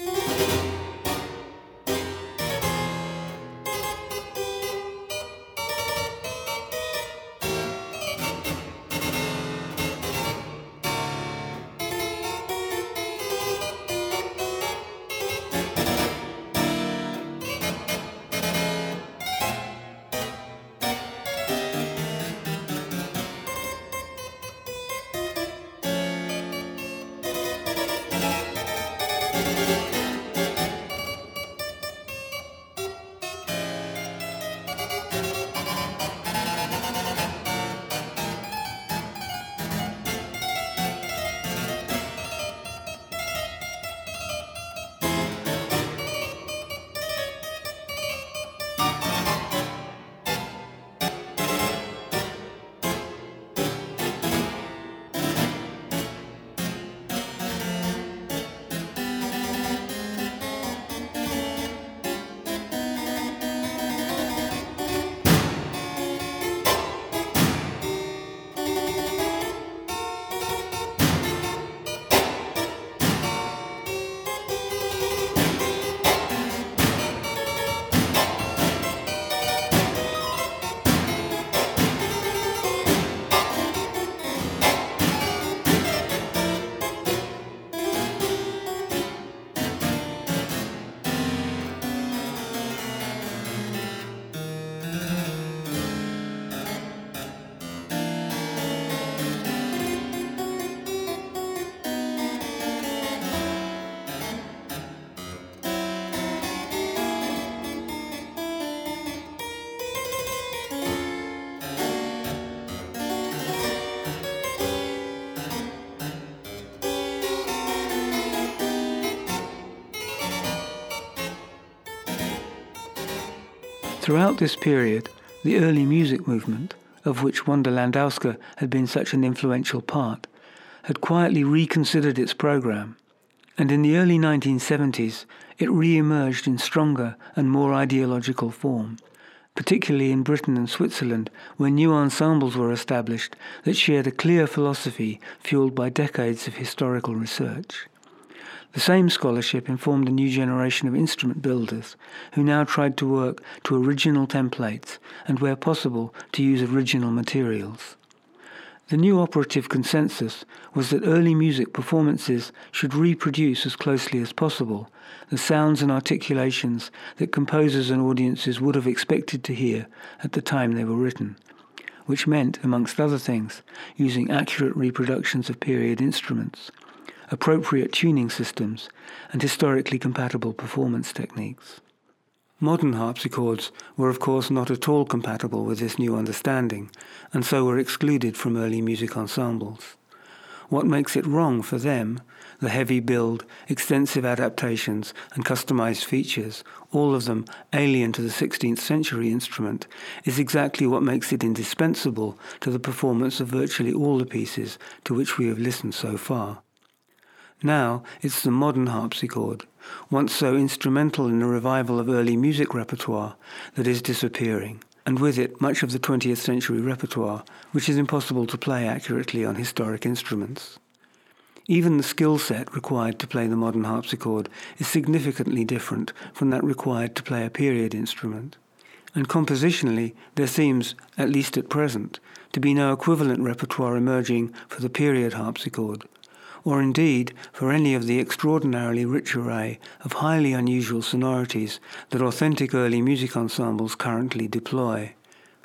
Throughout 124.06 124.38
this 124.38 124.56
period, 124.56 125.10
the 125.44 125.58
early 125.58 125.84
music 125.84 126.28
movement, 126.28 126.76
of 127.06 127.24
which 127.24 127.48
Wanda 127.48 127.72
Landowska 127.72 128.38
had 128.58 128.70
been 128.70 128.86
such 128.86 129.16
an 129.16 129.24
influential 129.24 129.82
part, 129.82 130.28
had 130.84 131.02
quietly 131.02 131.44
reconsidered 131.44 132.20
its 132.20 132.32
program, 132.32 132.98
and 133.58 133.72
in 133.72 133.82
the 133.82 133.98
early 133.98 134.20
1970s 134.20 135.26
it 135.58 135.72
re-emerged 135.72 136.46
in 136.46 136.60
stronger 136.60 137.16
and 137.36 137.50
more 137.50 137.74
ideological 137.74 138.52
form, 138.52 139.00
particularly 139.56 140.12
in 140.12 140.22
Britain 140.22 140.56
and 140.56 140.70
Switzerland, 140.70 141.32
where 141.58 141.72
new 141.72 141.92
ensembles 141.92 142.56
were 142.56 142.72
established 142.72 143.36
that 143.64 143.76
shared 143.76 144.06
a 144.06 144.12
clear 144.12 144.46
philosophy 144.46 145.20
fueled 145.40 145.74
by 145.74 145.90
decades 145.90 146.48
of 146.48 146.54
historical 146.54 147.16
research. 147.16 147.88
The 148.76 148.82
same 148.82 149.10
scholarship 149.10 149.70
informed 149.70 150.10
a 150.10 150.12
new 150.12 150.30
generation 150.30 150.90
of 150.90 150.96
instrument 150.96 151.42
builders 151.42 151.96
who 152.34 152.44
now 152.44 152.66
tried 152.66 152.98
to 152.98 153.08
work 153.08 153.42
to 153.64 153.82
original 153.82 154.28
templates 154.28 154.98
and, 155.30 155.40
where 155.40 155.56
possible, 155.56 156.14
to 156.34 156.44
use 156.44 156.62
original 156.62 157.10
materials. 157.10 157.96
The 158.90 158.98
new 158.98 159.22
operative 159.22 159.70
consensus 159.70 160.44
was 160.74 160.90
that 160.90 161.08
early 161.08 161.34
music 161.34 161.72
performances 161.72 162.52
should 162.74 162.94
reproduce 162.94 163.66
as 163.66 163.78
closely 163.78 164.20
as 164.20 164.34
possible 164.34 164.90
the 165.30 165.38
sounds 165.38 165.82
and 165.82 165.90
articulations 165.90 166.92
that 167.16 167.32
composers 167.32 167.90
and 167.90 168.02
audiences 168.02 168.60
would 168.60 168.76
have 168.76 168.88
expected 168.88 169.42
to 169.46 169.56
hear 169.56 169.88
at 170.22 170.34
the 170.34 170.42
time 170.42 170.74
they 170.74 170.84
were 170.84 170.98
written, 170.98 171.38
which 172.08 172.28
meant, 172.28 172.62
amongst 172.62 173.00
other 173.00 173.20
things, 173.20 173.62
using 173.96 174.30
accurate 174.30 174.76
reproductions 174.76 175.50
of 175.50 175.62
period 175.62 176.02
instruments 176.02 176.72
appropriate 177.36 177.92
tuning 177.92 178.30
systems, 178.30 178.88
and 179.34 179.42
historically 179.42 180.00
compatible 180.00 180.54
performance 180.54 181.12
techniques. 181.12 181.82
Modern 182.62 182.94
harpsichords 182.94 183.74
were 183.98 184.08
of 184.08 184.22
course 184.22 184.50
not 184.50 184.72
at 184.72 184.88
all 184.88 185.04
compatible 185.04 185.66
with 185.66 185.80
this 185.80 186.00
new 186.00 186.16
understanding, 186.16 186.90
and 187.34 187.46
so 187.46 187.66
were 187.66 187.78
excluded 187.78 188.38
from 188.38 188.56
early 188.56 188.82
music 188.82 189.18
ensembles. 189.18 189.98
What 190.70 190.86
makes 190.86 191.18
it 191.18 191.28
wrong 191.28 191.62
for 191.62 191.78
them, 191.78 192.22
the 192.62 192.70
heavy 192.70 193.02
build, 193.02 193.44
extensive 193.68 194.24
adaptations, 194.24 195.14
and 195.34 195.44
customized 195.44 196.06
features, 196.06 196.64
all 196.94 197.14
of 197.14 197.26
them 197.26 197.44
alien 197.74 198.14
to 198.14 198.22
the 198.22 198.30
16th 198.30 198.80
century 198.80 199.30
instrument, 199.30 199.88
is 200.24 200.40
exactly 200.40 200.88
what 200.88 201.04
makes 201.04 201.34
it 201.34 201.44
indispensable 201.44 202.40
to 202.62 202.72
the 202.72 202.80
performance 202.80 203.42
of 203.42 203.50
virtually 203.50 203.92
all 203.92 204.20
the 204.20 204.26
pieces 204.26 204.80
to 205.04 205.14
which 205.14 205.38
we 205.38 205.48
have 205.48 205.60
listened 205.60 205.94
so 205.94 206.16
far. 206.16 206.62
Now 207.66 208.04
it's 208.22 208.44
the 208.44 208.52
modern 208.52 208.86
harpsichord, 208.86 209.66
once 210.12 210.36
so 210.36 210.56
instrumental 210.56 211.26
in 211.26 211.40
the 211.40 211.48
revival 211.48 212.00
of 212.00 212.08
early 212.08 212.38
music 212.38 212.76
repertoire, 212.76 213.38
that 213.74 213.88
is 213.88 214.04
disappearing, 214.04 214.84
and 215.04 215.18
with 215.18 215.40
it 215.40 215.60
much 215.60 215.82
of 215.82 215.92
the 215.92 215.98
20th 215.98 216.38
century 216.38 216.80
repertoire, 216.80 217.44
which 217.72 217.90
is 217.90 217.98
impossible 217.98 218.46
to 218.46 218.58
play 218.60 218.88
accurately 218.88 219.44
on 219.44 219.56
historic 219.56 220.06
instruments. 220.06 220.78
Even 221.66 221.98
the 221.98 222.04
skill 222.04 222.38
set 222.38 222.72
required 222.76 223.18
to 223.18 223.26
play 223.26 223.48
the 223.48 223.56
modern 223.56 223.86
harpsichord 223.86 224.48
is 224.78 224.88
significantly 224.88 225.66
different 225.66 226.14
from 226.36 226.52
that 226.52 226.64
required 226.64 227.16
to 227.16 227.24
play 227.24 227.44
a 227.44 227.50
period 227.50 227.96
instrument. 227.96 228.58
And 229.16 229.28
compositionally, 229.28 230.14
there 230.36 230.46
seems, 230.46 230.94
at 231.18 231.32
least 231.32 231.58
at 231.58 231.70
present, 231.70 232.20
to 232.52 232.60
be 232.60 232.76
no 232.76 232.94
equivalent 232.94 233.42
repertoire 233.42 233.96
emerging 233.96 234.54
for 234.68 234.82
the 234.82 234.90
period 234.90 235.34
harpsichord, 235.34 236.06
or 236.66 236.82
indeed 236.82 237.34
for 237.54 237.72
any 237.72 237.94
of 237.94 238.08
the 238.08 238.20
extraordinarily 238.20 239.06
rich 239.06 239.36
array 239.36 239.80
of 240.02 240.14
highly 240.14 240.52
unusual 240.52 241.02
sonorities 241.02 241.80
that 242.10 242.22
authentic 242.22 242.74
early 242.74 243.02
music 243.02 243.38
ensembles 243.38 243.96
currently 243.96 244.48
deploy. 244.48 245.14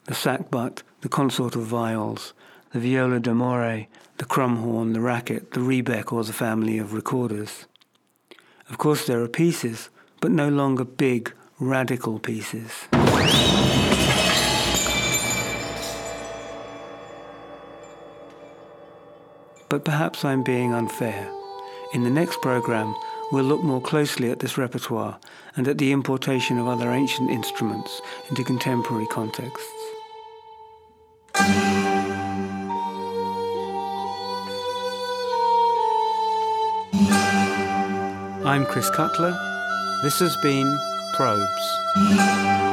The 0.05 0.14
sackbut, 0.14 0.82
the 1.01 1.09
consort 1.09 1.57
of 1.57 1.62
viols, 1.62 2.32
the 2.72 2.78
viola 2.78 3.18
d'amore, 3.18 3.86
the 4.18 4.24
crumhorn, 4.26 4.92
the 4.92 5.01
racket, 5.01 5.53
the 5.53 5.61
rebec, 5.61 6.12
or 6.12 6.22
the 6.22 6.32
family 6.32 6.78
of 6.78 6.92
recorders. 6.92 7.66
Of 8.68 8.78
course, 8.78 9.07
there 9.07 9.22
are 9.22 9.28
pieces, 9.28 9.88
but 10.20 10.30
no 10.30 10.48
longer 10.48 10.84
big, 10.84 11.32
radical 11.59 12.18
pieces. 12.18 12.86
But 19.70 19.84
perhaps 19.84 20.24
I'm 20.24 20.42
being 20.42 20.74
unfair. 20.74 21.30
In 21.94 22.02
the 22.02 22.10
next 22.10 22.42
program, 22.42 22.94
we'll 23.32 23.44
look 23.44 23.62
more 23.62 23.80
closely 23.80 24.30
at 24.30 24.40
this 24.40 24.58
repertoire 24.58 25.18
and 25.56 25.66
at 25.68 25.78
the 25.78 25.92
importation 25.92 26.58
of 26.58 26.66
other 26.66 26.90
ancient 26.90 27.30
instruments 27.30 28.02
into 28.28 28.44
contemporary 28.44 29.06
contexts. 29.06 29.72
I'm 38.44 38.66
Chris 38.66 38.90
Cutler. 38.90 39.30
This 40.02 40.18
has 40.18 40.36
been 40.38 40.76
Probes. 41.14 42.69